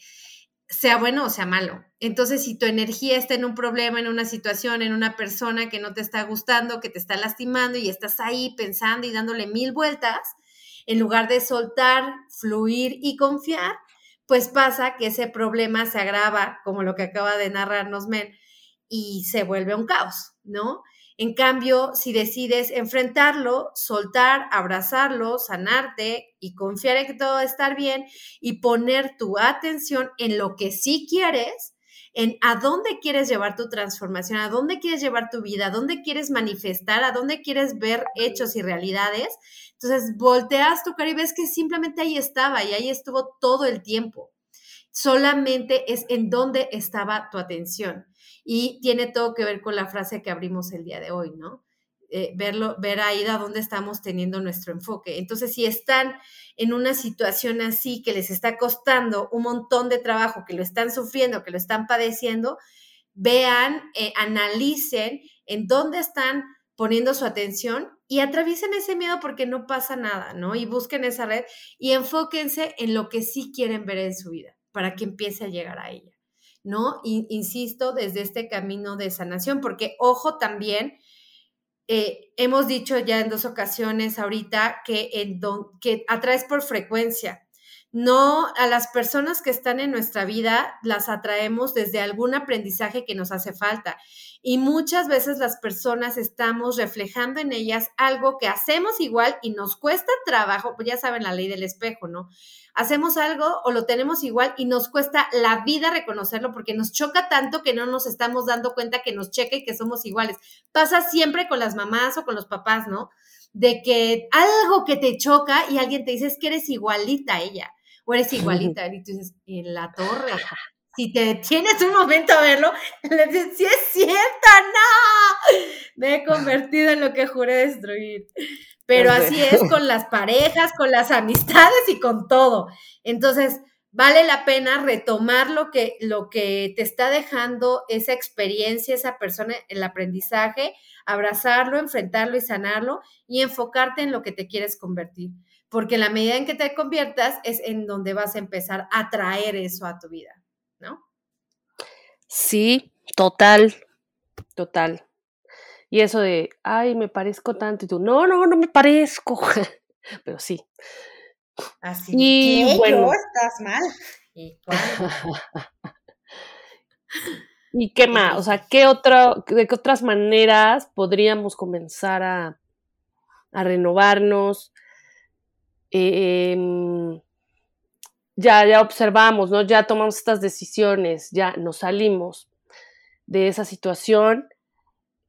sea 0.69 0.97
bueno 0.97 1.25
o 1.25 1.31
sea 1.31 1.47
malo. 1.47 1.85
Entonces, 1.99 2.45
si 2.45 2.57
tu 2.57 2.67
energía 2.67 3.17
está 3.17 3.35
en 3.35 3.45
un 3.45 3.57
problema, 3.57 3.99
en 3.99 4.07
una 4.07 4.25
situación, 4.25 4.83
en 4.83 4.93
una 4.93 5.17
persona 5.17 5.69
que 5.69 5.81
no 5.81 5.95
te 5.95 6.01
está 6.01 6.23
gustando, 6.23 6.81
que 6.81 6.91
te 6.91 6.99
está 6.99 7.17
lastimando 7.17 7.77
y 7.77 7.89
estás 7.89 8.21
ahí 8.21 8.55
pensando 8.57 9.07
y 9.07 9.13
dándole 9.13 9.49
mil 9.49 9.73
vueltas, 9.73 10.21
en 10.87 10.99
lugar 10.99 11.29
de 11.29 11.41
soltar, 11.41 12.15
fluir 12.41 12.99
y 13.01 13.17
confiar, 13.17 13.77
pues 14.27 14.49
pasa 14.49 14.97
que 14.97 15.07
ese 15.09 15.29
problema 15.29 15.87
se 15.87 15.99
agrava, 15.99 16.61
como 16.65 16.83
lo 16.83 16.95
que 16.95 17.05
acaba 17.05 17.37
de 17.37 17.51
narrarnos 17.51 18.07
Men, 18.07 18.35
y 18.89 19.25
se 19.25 19.45
vuelve 19.45 19.75
un 19.75 19.87
caos, 19.87 20.33
¿no? 20.45 20.83
En 21.17 21.35
cambio, 21.35 21.93
si 21.95 22.13
decides 22.13 22.71
enfrentarlo, 22.71 23.71
soltar, 23.75 24.49
abrazarlo, 24.51 25.39
sanarte 25.39 26.35
y 26.41 26.55
confiar 26.55 26.97
en 26.97 27.07
que 27.07 27.15
todo 27.15 27.35
va 27.35 27.41
a 27.41 27.45
estar 27.45 27.77
bien 27.77 28.05
y 28.41 28.61
poner 28.61 29.17
tu 29.19 29.39
atención 29.39 30.11
en 30.19 30.39
lo 30.39 30.57
que 30.57 30.73
sí 30.73 31.07
quieres, 31.09 31.74
en 32.15 32.37
a 32.41 32.57
dónde 32.57 33.01
quieres 33.01 33.29
llevar 33.29 33.57
tu 33.57 33.69
transformación, 33.69 34.39
a 34.39 34.49
dónde 34.49 34.79
quieres 34.79 35.01
llevar 35.01 35.29
tu 35.31 35.43
vida, 35.43 35.67
a 35.67 35.71
dónde 35.71 36.03
quieres 36.03 36.31
manifestar, 36.31 37.03
a 37.03 37.13
dónde 37.13 37.43
quieres 37.43 37.79
ver 37.79 38.05
hechos 38.15 38.55
y 38.55 38.63
realidades. 38.63 39.29
Entonces, 39.73 40.17
volteas 40.17 40.85
tu 40.85 40.95
cara 40.95 41.11
y 41.11 41.15
ves 41.15 41.35
que 41.35 41.47
simplemente 41.47 42.03
ahí 42.03 42.17
estaba 42.17 42.63
y 42.63 42.73
ahí 42.73 42.89
estuvo 42.89 43.37
todo 43.41 43.65
el 43.65 43.83
tiempo. 43.83 44.31
Solamente 44.91 45.93
es 45.93 46.07
en 46.09 46.31
dónde 46.31 46.69
estaba 46.71 47.29
tu 47.31 47.39
atención 47.39 48.07
y 48.45 48.79
tiene 48.81 49.09
todo 49.09 49.35
que 49.35 49.45
ver 49.45 49.61
con 49.61 49.75
la 49.75 49.87
frase 49.87 50.23
que 50.23 50.31
abrimos 50.31 50.73
el 50.73 50.85
día 50.85 51.01
de 51.01 51.11
hoy, 51.11 51.33
¿no? 51.37 51.65
Eh, 52.11 52.33
verlo, 52.37 52.77
ver 52.79 53.01
ahí 53.01 53.25
a 53.25 53.39
dónde 53.39 53.61
estamos 53.61 54.03
teniendo 54.03 54.41
nuestro 54.41 54.73
enfoque. 54.73 55.19
Entonces, 55.19 55.55
si 55.55 55.67
están 55.67 56.15
en 56.57 56.73
una 56.73 56.95
situación 56.95 57.61
así 57.61 58.03
que 58.03 58.13
les 58.13 58.31
está 58.31 58.57
costando 58.57 59.29
un 59.33 59.43
montón 59.43 59.89
de 59.89 59.99
trabajo, 59.99 60.45
que 60.47 60.55
lo 60.55 60.63
están 60.63 60.93
sufriendo, 60.93 61.43
que 61.43 61.51
lo 61.51 61.57
están 61.57 61.87
padeciendo, 61.87 62.59
vean, 63.15 63.83
eh, 63.95 64.13
analicen 64.17 65.23
en 65.47 65.67
dónde 65.67 65.99
están 65.99 66.45
poniendo 66.77 67.15
su 67.15 67.25
atención 67.25 67.91
y 68.07 68.21
atraviesen 68.21 68.75
ese 68.75 68.97
miedo 68.97 69.19
porque 69.21 69.47
no 69.47 69.67
pasa 69.67 69.97
nada, 69.97 70.35
¿no? 70.35 70.55
Y 70.55 70.67
busquen 70.67 71.05
esa 71.05 71.27
red 71.27 71.45
y 71.79 71.93
enfóquense 71.93 72.75
en 72.79 72.95
lo 72.95 73.09
que 73.09 73.23
sí 73.23 73.53
quieren 73.55 73.87
ver 73.87 73.99
en 73.99 74.15
su 74.15 74.31
vida 74.31 74.57
para 74.73 74.95
que 74.95 75.05
empiece 75.05 75.45
a 75.45 75.49
llegar 75.49 75.79
a 75.79 75.91
ella. 75.91 76.15
¿no? 76.65 77.03
insisto, 77.05 77.93
desde 77.93 78.23
este 78.23 78.49
camino 78.49 78.97
de 78.97 79.11
sanación, 79.11 79.61
porque 79.61 79.97
ojo 79.99 80.39
también, 80.39 80.95
eh, 81.87 82.33
hemos 82.37 82.67
dicho 82.67 82.99
ya 82.99 83.21
en 83.21 83.29
dos 83.29 83.45
ocasiones 83.45 84.19
ahorita 84.19 84.83
que, 84.85 85.11
en 85.13 85.41
que 85.81 86.05
atraes 86.09 86.45
por 86.45 86.63
frecuencia. 86.63 87.43
No 87.93 88.49
a 88.57 88.67
las 88.67 88.89
personas 88.89 89.41
que 89.41 89.51
están 89.51 89.79
en 89.79 89.93
nuestra 89.93 90.25
vida 90.25 90.81
las 90.83 91.09
atraemos 91.09 91.75
desde 91.75 92.01
algún 92.01 92.35
aprendizaje 92.35 93.05
que 93.05 93.15
nos 93.15 93.31
hace 93.31 93.53
falta. 93.53 93.99
Y 94.43 94.59
muchas 94.59 95.07
veces 95.07 95.39
las 95.39 95.59
personas 95.59 96.17
estamos 96.17 96.77
reflejando 96.77 97.39
en 97.39 97.53
ellas 97.53 97.91
algo 97.97 98.39
que 98.39 98.49
hacemos 98.49 98.99
igual 98.99 99.37
y 99.43 99.51
nos 99.51 99.77
cuesta 99.77 100.11
trabajo, 100.27 100.75
pues 100.75 100.89
ya 100.89 100.97
saben 100.97 101.23
la 101.23 101.35
ley 101.35 101.47
del 101.47 101.63
espejo, 101.63 102.09
¿no? 102.09 102.29
Hacemos 102.75 103.17
algo 103.17 103.61
o 103.65 103.71
lo 103.71 103.87
tenemos 103.87 104.25
igual 104.25 104.55
y 104.57 104.67
nos 104.67 104.89
cuesta 104.89 105.29
la 105.33 105.65
vida 105.65 105.91
reconocerlo 105.91 106.53
porque 106.53 106.75
nos 106.75 106.93
choca 106.93 107.29
tanto 107.29 107.63
que 107.63 107.73
no 107.73 107.87
nos 107.87 108.07
estamos 108.07 108.47
dando 108.47 108.75
cuenta 108.75 109.03
que 109.03 109.13
nos 109.13 109.31
checa 109.31 109.57
y 109.57 109.65
que 109.65 109.77
somos 109.77 110.05
iguales. 110.05 110.37
Pasa 110.73 111.01
siempre 111.01 111.49
con 111.49 111.61
las 111.61 111.75
mamás 111.75 112.19
o 112.19 112.25
con 112.25 112.35
los 112.35 112.47
papás, 112.47 112.89
¿no? 112.89 113.11
De 113.53 113.81
que 113.83 114.29
algo 114.33 114.85
que 114.85 114.97
te 114.97 115.17
choca 115.17 115.65
y 115.71 115.79
alguien 115.79 116.05
te 116.05 116.11
dice 116.11 116.27
es 116.27 116.39
que 116.39 116.49
eres 116.49 116.69
igualita 116.69 117.37
a 117.37 117.43
ella 117.43 117.71
o 118.05 118.15
eres 118.15 118.33
igualita 118.33 118.87
y 118.87 119.03
tú 119.03 119.13
dices, 119.13 119.35
en 119.47 119.73
la 119.73 119.93
torre. 119.93 120.33
Si 120.97 121.13
te 121.13 121.25
detienes 121.25 121.81
un 121.83 121.93
momento 121.93 122.33
a 122.33 122.41
verlo, 122.41 122.73
le 123.03 123.27
dices, 123.27 123.57
sí 123.57 123.65
es 123.65 123.89
cierto, 123.93 124.15
no, 124.15 125.59
me 125.97 126.17
he 126.17 126.25
convertido 126.25 126.93
en 126.93 127.01
lo 127.01 127.13
que 127.13 127.27
juré 127.27 127.67
destruir. 127.67 128.27
Pero 128.87 129.11
así 129.11 129.43
es 129.43 129.61
con 129.71 129.87
las 129.87 130.07
parejas, 130.07 130.73
con 130.77 130.91
las 130.91 131.11
amistades 131.11 131.89
y 131.89 132.01
con 132.01 132.29
todo. 132.29 132.67
Entonces, 133.03 133.61
vale 133.93 134.25
la 134.25 134.45
pena 134.45 134.83
retomar 134.83 135.51
lo 135.51 135.71
que, 135.71 135.97
lo 136.01 136.29
que 136.29 136.73
te 136.77 136.83
está 136.83 137.11
dejando 137.11 137.85
esa 137.89 138.13
experiencia, 138.13 138.95
esa 138.95 139.19
persona, 139.19 139.55
el 139.69 139.83
aprendizaje, 139.83 140.75
abrazarlo, 141.07 141.79
enfrentarlo 141.79 142.37
y 142.37 142.41
sanarlo 142.41 143.01
y 143.27 143.43
enfocarte 143.43 144.03
en 144.03 144.13
lo 144.13 144.23
que 144.23 144.33
te 144.33 144.49
quieres 144.49 144.77
convertir. 144.77 145.31
Porque 145.69 145.97
la 145.97 146.11
medida 146.11 146.37
en 146.37 146.45
que 146.45 146.55
te 146.55 146.75
conviertas 146.75 147.39
es 147.45 147.61
en 147.65 147.87
donde 147.87 148.15
vas 148.15 148.35
a 148.35 148.39
empezar 148.39 148.89
a 148.93 149.11
traer 149.11 149.57
eso 149.57 149.87
a 149.87 149.99
tu 149.99 150.09
vida, 150.09 150.43
¿no? 150.79 151.03
Sí, 152.27 152.93
total, 153.17 153.75
total. 154.55 155.07
Y 155.95 156.01
eso 156.01 156.19
de, 156.19 156.51
ay, 156.65 156.97
me 156.97 157.07
parezco 157.07 157.55
tanto, 157.55 157.85
y 157.85 157.89
tú, 157.89 158.01
no, 158.01 158.27
no, 158.27 158.49
no 158.49 158.57
me 158.57 158.67
parezco, 158.67 159.41
pero 160.25 160.41
sí. 160.41 160.61
Así 161.81 162.11
y 162.17 162.77
bueno, 162.77 163.13
estás 163.13 163.61
mal. 163.61 163.83
¿Y, 164.35 164.59
¿Y 167.75 167.95
qué 167.95 168.09
más? 168.09 168.37
O 168.37 168.43
sea, 168.43 168.67
¿qué 168.69 168.89
otra, 168.89 169.37
¿de 169.47 169.69
qué 169.69 169.75
otras 169.77 170.03
maneras 170.03 170.91
podríamos 170.97 171.55
comenzar 171.55 172.25
a, 172.25 172.59
a 173.53 173.63
renovarnos? 173.63 174.73
Em, 175.93 177.21
ya, 178.35 178.67
ya 178.67 178.81
observamos, 178.81 179.53
¿no? 179.53 179.63
Ya 179.63 179.87
tomamos 179.87 180.17
estas 180.17 180.41
decisiones, 180.41 181.31
ya 181.31 181.53
nos 181.53 181.77
salimos 181.77 182.49
de 183.27 183.47
esa 183.47 183.65
situación 183.65 184.49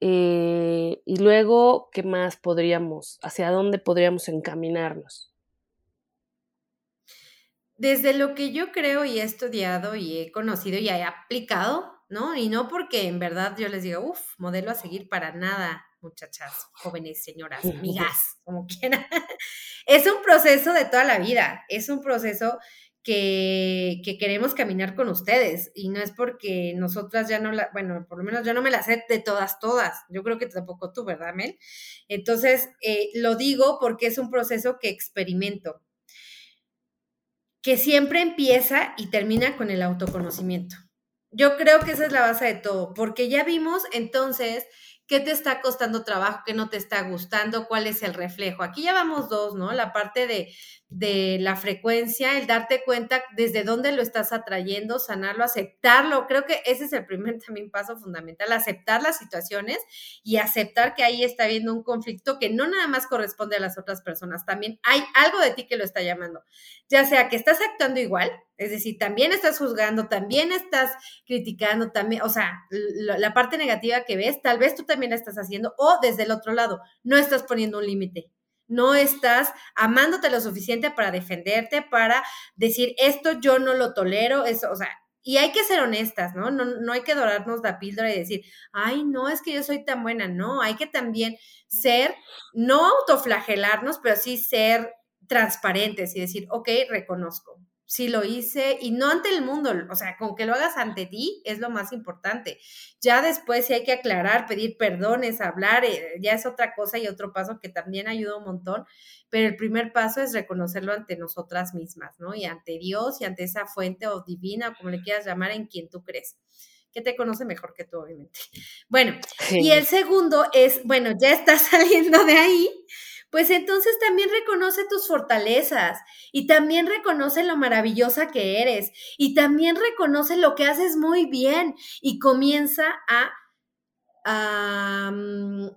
eh, 0.08 1.02
y 1.04 1.18
luego, 1.18 1.90
¿qué 1.92 2.04
más 2.04 2.38
podríamos, 2.38 3.18
hacia 3.24 3.50
dónde 3.50 3.80
podríamos 3.80 4.28
encaminarnos? 4.28 5.34
Desde 7.76 8.14
lo 8.14 8.36
que 8.36 8.52
yo 8.52 8.72
creo 8.72 9.04
y 9.04 9.20
he 9.20 9.24
estudiado 9.24 9.96
y 9.96 10.20
he 10.20 10.32
conocido 10.32 10.78
y 10.78 10.90
he 10.90 11.04
aplicado, 11.04 11.92
¿no? 12.08 12.36
Y 12.36 12.50
no 12.50 12.68
porque 12.68 13.08
en 13.08 13.18
verdad 13.18 13.58
yo 13.58 13.68
les 13.68 13.82
diga, 13.82 14.00
uff, 14.00 14.22
modelo 14.38 14.70
a 14.70 14.76
seguir 14.76 15.10
para 15.10 15.32
nada, 15.32 15.84
muchachas, 16.02 16.68
jóvenes, 16.74 17.24
señoras, 17.24 17.64
amigas, 17.66 18.38
como 18.44 18.68
quieran. 18.68 19.08
Es 19.88 20.06
un 20.06 20.22
proceso 20.22 20.72
de 20.74 20.86
toda 20.86 21.04
la 21.04 21.18
vida, 21.18 21.64
es 21.68 21.90
un 21.90 22.02
proceso 22.02 22.60
que, 23.06 24.18
queremos 24.20 24.56
caminar 24.56 24.96
con 24.96 25.10
ustedes 25.10 25.72
y 25.76 25.90
no 25.90 26.02
es 26.02 26.12
porque 26.12 26.74
nosotras 26.76 27.30
ya 27.30 27.40
no 27.40 27.52
la, 27.52 27.70
bueno, 27.72 28.06
por 28.10 28.18
lo 28.18 28.24
menos 28.24 28.44
yo 28.46 28.54
no 28.56 28.64
me 28.64 28.72
la 28.72 28.82
sé 28.82 29.06
de 29.08 29.20
todas, 29.20 29.60
todas, 29.60 30.04
yo 30.10 30.24
creo 30.24 30.40
que 30.40 30.48
tampoco 30.48 30.92
tú, 30.92 31.06
¿verdad, 31.06 31.36
Mel? 31.36 31.58
Entonces, 32.08 32.68
eh, 32.82 33.12
lo 33.14 33.36
digo 33.36 33.78
porque 33.80 34.08
es 34.08 34.18
un 34.18 34.32
proceso 34.32 34.80
que 34.80 34.90
experimento, 34.90 35.84
que 37.62 37.78
siempre 37.78 38.22
empieza 38.22 38.96
y 38.98 39.12
termina 39.12 39.56
con 39.56 39.70
el 39.70 39.84
autoconocimiento. 39.84 40.76
Yo 41.30 41.58
creo 41.58 41.82
que 41.82 41.92
esa 41.92 42.08
es 42.08 42.12
la 42.12 42.22
base 42.22 42.46
de 42.46 42.56
todo, 42.56 42.96
porque 42.96 43.30
ya 43.30 43.44
vimos 43.44 43.84
entonces 43.92 44.66
qué 45.08 45.20
te 45.20 45.32
está 45.32 45.62
costando 45.62 46.04
trabajo, 46.04 46.42
qué 46.46 46.54
no 46.54 46.70
te 46.70 46.78
está 46.78 47.02
gustando, 47.04 47.68
cuál 47.68 47.88
es 47.88 48.02
el 48.04 48.14
reflejo. 48.14 48.64
Aquí 48.64 48.84
ya 48.84 48.94
vamos 48.94 49.30
dos, 49.30 49.56
¿no? 49.56 49.72
La 49.72 49.94
parte 49.94 50.28
de, 50.28 50.52
de 50.90 51.38
la 51.40 51.56
frecuencia, 51.56 52.38
el 52.38 52.48
darte 52.48 52.84
cuenta 52.86 53.24
desde 53.36 53.64
dónde 53.64 53.92
lo 53.92 54.02
estás 54.02 54.32
atrayendo, 54.34 54.98
sanarlo, 55.00 55.44
aceptarlo. 55.44 56.26
Creo 56.28 56.46
que 56.46 56.62
ese 56.66 56.86
es 56.86 56.94
el 56.94 57.06
primer 57.06 57.40
también 57.46 57.70
paso 57.70 57.98
fundamental, 57.98 58.52
aceptar 58.52 59.02
las 59.02 59.18
situaciones 59.18 59.80
y 60.24 60.38
aceptar 60.38 60.96
que 60.96 61.04
ahí 61.04 61.24
está 61.24 61.44
habiendo 61.46 61.74
un 61.74 61.84
conflicto 61.84 62.40
que 62.40 62.50
no 62.50 62.68
nada 62.68 62.88
más 62.88 63.08
corresponde 63.08 63.56
a 63.58 63.60
las 63.60 63.78
otras 63.78 64.02
personas, 64.02 64.46
también 64.46 64.80
hay 64.84 65.04
algo 65.16 65.40
de 65.40 65.52
ti 65.52 65.68
que 65.68 65.78
lo 65.78 65.84
está 65.84 66.02
llamando, 66.02 66.44
ya 66.90 67.06
sea 67.06 67.30
que 67.30 67.36
estás 67.36 67.60
actuando 67.62 68.00
igual, 68.00 68.32
es 68.58 68.72
decir, 68.72 68.98
también 68.98 69.32
estás 69.32 69.58
juzgando, 69.58 70.08
también 70.08 70.52
estás 70.52 70.92
criticando, 71.26 71.92
también, 71.92 72.22
o 72.22 72.30
sea, 72.30 72.62
la, 72.70 73.34
parte 73.34 73.58
negativa 73.58 74.06
que 74.06 74.16
ves, 74.16 74.42
tal 74.42 74.60
vez 74.60 74.76
tú 74.76 74.86
también 74.86 75.10
la 75.10 75.18
estás 75.18 75.36
haciendo 75.36 75.74
o 75.78 76.00
desde 76.02 76.24
el 76.24 76.32
otro 76.32 76.54
lado, 76.54 76.80
no 77.04 77.18
estás 77.18 77.44
poniendo 77.44 77.80
un 77.80 77.86
límite 77.86 78.32
no 78.68 78.96
estás 78.96 79.54
amándote 79.76 80.30
lo 80.32 80.42
suficiente 80.42 80.90
para 80.90 81.12
defenderte, 81.12 81.84
para 81.84 82.24
decir, 82.56 82.96
esto 82.98 83.34
yo 83.40 83.60
no 83.60 83.76
lo 83.76 83.94
tolero, 83.94 84.46
eso, 84.46 84.72
o 84.72 84.76
sea, 84.76 84.90
y 85.28 85.38
hay 85.38 85.52
que 85.52 85.64
ser 85.64 85.80
honestas, 85.80 86.36
¿no? 86.36 86.52
¿no? 86.52 86.66
No 86.66 86.94
hay 86.94 87.02
que 87.02 87.16
dorarnos 87.16 87.62
la 87.64 87.80
píldora 87.80 88.14
y 88.14 88.20
decir, 88.20 88.42
ay, 88.72 89.04
no, 89.04 89.28
es 89.28 89.42
que 89.42 89.54
yo 89.54 89.64
soy 89.64 89.84
tan 89.84 90.04
buena, 90.04 90.28
no, 90.28 90.62
hay 90.62 90.76
que 90.76 90.86
también 90.86 91.36
ser, 91.68 92.14
no 92.54 92.86
autoflagelarnos, 92.86 94.00
pero 94.04 94.16
sí 94.18 94.38
ser 94.38 94.94
transparentes 95.28 96.16
y 96.16 96.22
decir, 96.22 96.46
ok, 96.52 96.70
reconozco, 96.90 97.60
sí 97.96 98.10
lo 98.10 98.26
hice 98.26 98.78
y 98.82 98.92
no 98.92 99.10
ante 99.10 99.30
el 99.30 99.42
mundo, 99.42 99.72
o 99.90 99.96
sea, 99.96 100.18
con 100.18 100.36
que 100.36 100.46
lo 100.46 100.54
hagas 100.54 100.76
ante 100.76 101.06
ti 101.06 101.42
es 101.46 101.60
lo 101.60 101.70
más 101.70 101.94
importante. 101.94 102.60
Ya 103.00 103.22
después 103.22 103.66
si 103.66 103.74
hay 103.74 103.84
que 103.86 103.94
aclarar, 103.94 104.48
pedir 104.48 104.76
perdones, 104.78 105.40
hablar, 105.40 105.86
eh, 105.86 106.16
ya 106.22 106.34
es 106.34 106.46
otra 106.46 106.76
cosa 106.76 106.98
y 106.98 107.08
otro 107.08 107.32
paso 107.32 107.58
que 107.62 107.70
también 107.70 108.10
ayuda 108.10 108.36
un 108.36 108.44
montón, 108.44 108.86
pero 109.30 109.48
el 109.48 109.56
primer 109.56 109.94
paso 109.94 110.22
es 110.22 110.34
reconocerlo 110.34 110.92
ante 110.92 111.16
nosotras 111.16 111.74
mismas, 111.74 112.20
¿no? 112.20 112.36
Y 112.36 112.44
ante 112.44 112.78
Dios 112.80 113.22
y 113.22 113.26
ante 113.26 113.44
esa 113.44 113.66
fuente 113.66 114.08
o 114.08 114.24
divina, 114.24 114.70
o 114.70 114.76
como 114.76 114.90
le 114.90 115.02
quieras 115.02 115.26
llamar, 115.26 115.52
en 115.52 115.68
quien 115.68 115.90
tú 115.90 116.04
crees 116.04 116.36
que 116.92 117.02
te 117.02 117.16
conoce 117.16 117.44
mejor 117.44 117.74
que 117.74 117.84
tú, 117.84 118.00
obviamente. 118.00 118.40
Bueno, 118.88 119.20
y 119.52 119.72
el 119.72 119.86
segundo 119.86 120.46
es, 120.54 120.82
bueno, 120.86 121.12
ya 121.20 121.32
estás 121.32 121.62
saliendo 121.72 122.24
de 122.26 122.38
ahí, 122.38 122.70
pues 123.36 123.50
entonces 123.50 124.00
también 124.00 124.30
reconoce 124.30 124.84
tus 124.90 125.10
fortalezas 125.10 126.00
y 126.32 126.48
también 126.48 126.88
reconoce 126.88 127.44
lo 127.44 127.58
maravillosa 127.58 128.28
que 128.32 128.62
eres 128.62 128.94
y 129.18 129.36
también 129.36 129.76
reconoce 129.76 130.38
lo 130.38 130.56
que 130.56 130.66
haces 130.66 130.96
muy 130.96 131.26
bien 131.26 131.76
y 132.00 132.18
comienza 132.20 132.86
a... 133.10 133.34
a, 134.24 135.12
mm, 135.12 135.68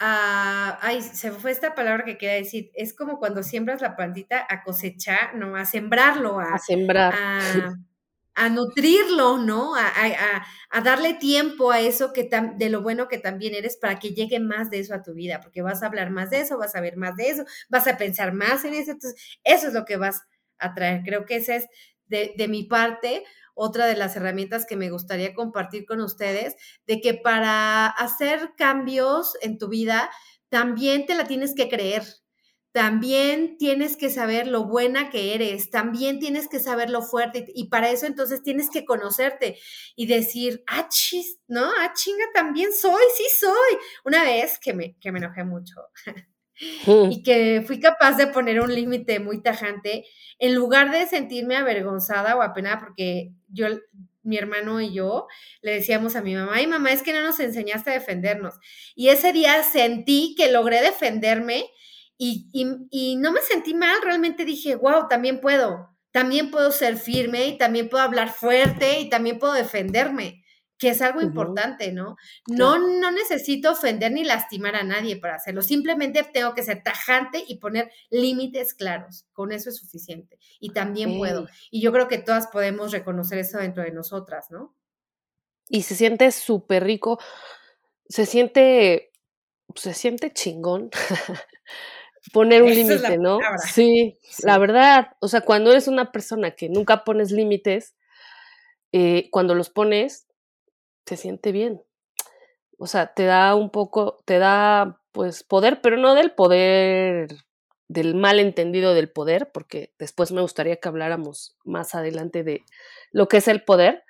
ay, 0.00 1.02
se 1.02 1.30
fue 1.30 1.52
esta 1.52 1.76
palabra 1.76 2.04
que 2.04 2.18
quería 2.18 2.34
decir, 2.34 2.72
es 2.74 2.96
como 2.96 3.20
cuando 3.20 3.44
siembras 3.44 3.80
la 3.80 3.94
plantita 3.94 4.44
a 4.50 4.64
cosechar, 4.64 5.36
no, 5.36 5.54
a 5.54 5.64
sembrarlo, 5.64 6.40
a, 6.40 6.54
a 6.54 6.58
sembrar. 6.58 7.14
A, 7.16 7.76
a 8.34 8.48
nutrirlo, 8.48 9.38
¿no? 9.38 9.74
A, 9.74 9.92
a, 10.70 10.80
darle 10.80 11.14
tiempo 11.14 11.70
a 11.70 11.80
eso 11.80 12.12
que 12.12 12.28
de 12.56 12.70
lo 12.70 12.82
bueno 12.82 13.08
que 13.08 13.18
también 13.18 13.54
eres 13.54 13.76
para 13.76 13.98
que 13.98 14.14
llegue 14.14 14.40
más 14.40 14.70
de 14.70 14.80
eso 14.80 14.94
a 14.94 15.02
tu 15.02 15.12
vida, 15.14 15.40
porque 15.40 15.62
vas 15.62 15.82
a 15.82 15.86
hablar 15.86 16.10
más 16.10 16.30
de 16.30 16.40
eso, 16.40 16.58
vas 16.58 16.74
a 16.74 16.80
ver 16.80 16.96
más 16.96 17.16
de 17.16 17.28
eso, 17.28 17.44
vas 17.68 17.86
a 17.86 17.96
pensar 17.96 18.32
más 18.32 18.64
en 18.64 18.74
eso, 18.74 18.92
entonces 18.92 19.38
eso 19.44 19.68
es 19.68 19.74
lo 19.74 19.84
que 19.84 19.96
vas 19.96 20.22
a 20.58 20.74
traer. 20.74 21.02
Creo 21.04 21.26
que 21.26 21.36
esa 21.36 21.56
es 21.56 21.66
de, 22.06 22.34
de 22.36 22.48
mi 22.48 22.64
parte 22.64 23.24
otra 23.54 23.86
de 23.86 23.96
las 23.96 24.16
herramientas 24.16 24.66
que 24.66 24.76
me 24.76 24.90
gustaría 24.90 25.34
compartir 25.34 25.84
con 25.84 26.00
ustedes, 26.00 26.56
de 26.86 27.00
que 27.00 27.14
para 27.14 27.86
hacer 27.86 28.52
cambios 28.56 29.36
en 29.42 29.58
tu 29.58 29.68
vida, 29.68 30.10
también 30.48 31.06
te 31.06 31.14
la 31.14 31.26
tienes 31.26 31.54
que 31.54 31.68
creer, 31.68 32.02
también 32.72 33.58
tienes 33.58 33.98
que 33.98 34.08
saber 34.08 34.46
lo 34.46 34.64
buena 34.64 35.10
que 35.10 35.34
eres, 35.34 35.70
también 35.70 36.18
tienes 36.18 36.48
que 36.48 36.58
saber 36.58 36.88
lo 36.88 37.02
fuerte 37.02 37.44
y 37.54 37.68
para 37.68 37.90
eso 37.90 38.06
entonces 38.06 38.42
tienes 38.42 38.70
que 38.70 38.86
conocerte 38.86 39.58
y 39.94 40.06
decir, 40.06 40.64
ah, 40.66 40.88
chis, 40.88 41.38
¿no? 41.48 41.70
Ah, 41.78 41.92
chinga, 41.94 42.24
también 42.34 42.72
soy, 42.72 43.02
sí 43.14 43.24
soy. 43.38 43.78
Una 44.04 44.24
vez 44.24 44.58
que 44.58 44.72
me, 44.72 44.96
que 44.98 45.12
me 45.12 45.18
enojé 45.18 45.44
mucho 45.44 45.74
y 47.10 47.22
que 47.22 47.62
fui 47.66 47.78
capaz 47.78 48.16
de 48.16 48.28
poner 48.28 48.60
un 48.60 48.74
límite 48.74 49.20
muy 49.20 49.42
tajante, 49.42 50.06
en 50.38 50.54
lugar 50.54 50.90
de 50.90 51.06
sentirme 51.06 51.56
avergonzada 51.56 52.36
o 52.36 52.42
apenada 52.42 52.80
porque 52.80 53.32
yo 53.48 53.66
mi 54.22 54.38
hermano 54.38 54.80
y 54.80 54.94
yo 54.94 55.26
le 55.60 55.72
decíamos 55.74 56.16
a 56.16 56.22
mi 56.22 56.34
mamá, 56.34 56.52
ay 56.54 56.66
mamá, 56.66 56.92
es 56.92 57.02
que 57.02 57.12
no 57.12 57.20
nos 57.22 57.38
enseñaste 57.40 57.90
a 57.90 57.94
defendernos. 57.94 58.54
Y 58.94 59.08
ese 59.08 59.32
día 59.32 59.62
sentí 59.62 60.34
que 60.38 60.50
logré 60.50 60.80
defenderme 60.80 61.66
y, 62.18 63.16
no 63.16 63.32
me 63.32 63.40
sentí 63.40 63.74
mal, 63.74 63.96
realmente 64.02 64.44
dije, 64.44 64.76
wow, 64.76 65.08
también 65.08 65.40
puedo, 65.40 65.90
también 66.12 66.50
puedo 66.50 66.70
ser 66.70 66.96
firme 66.96 67.46
y 67.46 67.58
también 67.58 67.88
puedo 67.88 68.04
hablar 68.04 68.32
fuerte 68.32 69.00
y 69.00 69.08
también 69.08 69.38
puedo 69.38 69.54
defenderme, 69.54 70.44
que 70.78 70.90
es 70.90 71.02
algo 71.02 71.20
importante, 71.20 71.92
¿no? 71.92 72.16
No, 72.46 72.78
no 72.78 73.10
necesito 73.10 73.72
ofender 73.72 74.12
ni 74.12 74.24
lastimar 74.24 74.76
a 74.76 74.84
nadie 74.84 75.16
para 75.16 75.36
hacerlo, 75.36 75.62
simplemente 75.62 76.22
tengo 76.32 76.54
que 76.54 76.62
ser 76.62 76.82
tajante 76.82 77.42
y 77.46 77.56
poner 77.56 77.90
límites 78.10 78.74
claros, 78.74 79.26
con 79.32 79.52
eso 79.52 79.70
es 79.70 79.76
suficiente 79.76 80.38
y 80.60 80.70
también 80.70 81.18
puedo. 81.18 81.48
Y 81.70 81.80
yo 81.80 81.92
creo 81.92 82.08
que 82.08 82.18
todas 82.18 82.46
podemos 82.48 82.92
reconocer 82.92 83.38
eso 83.38 83.58
dentro 83.58 83.82
de 83.82 83.92
nosotras, 83.92 84.46
¿no? 84.50 84.76
Y 85.68 85.82
se 85.82 85.94
siente 85.94 86.30
súper 86.30 86.84
rico, 86.84 87.18
se 88.08 88.26
siente, 88.26 89.10
se 89.74 89.94
siente 89.94 90.32
chingón 90.32 90.90
poner 92.32 92.62
un 92.62 92.70
límite, 92.70 93.18
¿no? 93.18 93.38
Sí, 93.72 94.18
la 94.42 94.58
verdad. 94.58 95.08
O 95.20 95.28
sea, 95.28 95.40
cuando 95.40 95.70
eres 95.70 95.88
una 95.88 96.12
persona 96.12 96.52
que 96.52 96.68
nunca 96.68 97.04
pones 97.04 97.32
límites, 97.32 97.94
eh, 98.92 99.28
cuando 99.30 99.54
los 99.54 99.70
pones, 99.70 100.26
te 101.04 101.16
siente 101.16 101.52
bien. 101.52 101.82
O 102.78 102.86
sea, 102.86 103.14
te 103.14 103.24
da 103.24 103.54
un 103.54 103.70
poco, 103.70 104.18
te 104.24 104.38
da 104.38 105.00
pues 105.12 105.44
poder, 105.44 105.80
pero 105.82 105.96
no 105.96 106.14
del 106.14 106.32
poder, 106.32 107.28
del 107.88 108.14
mal 108.14 108.38
entendido 108.38 108.94
del 108.94 109.10
poder, 109.10 109.50
porque 109.52 109.92
después 109.98 110.32
me 110.32 110.40
gustaría 110.40 110.76
que 110.76 110.88
habláramos 110.88 111.56
más 111.64 111.94
adelante 111.94 112.42
de 112.42 112.64
lo 113.10 113.28
que 113.28 113.38
es 113.38 113.48
el 113.48 113.62
poder, 113.62 114.04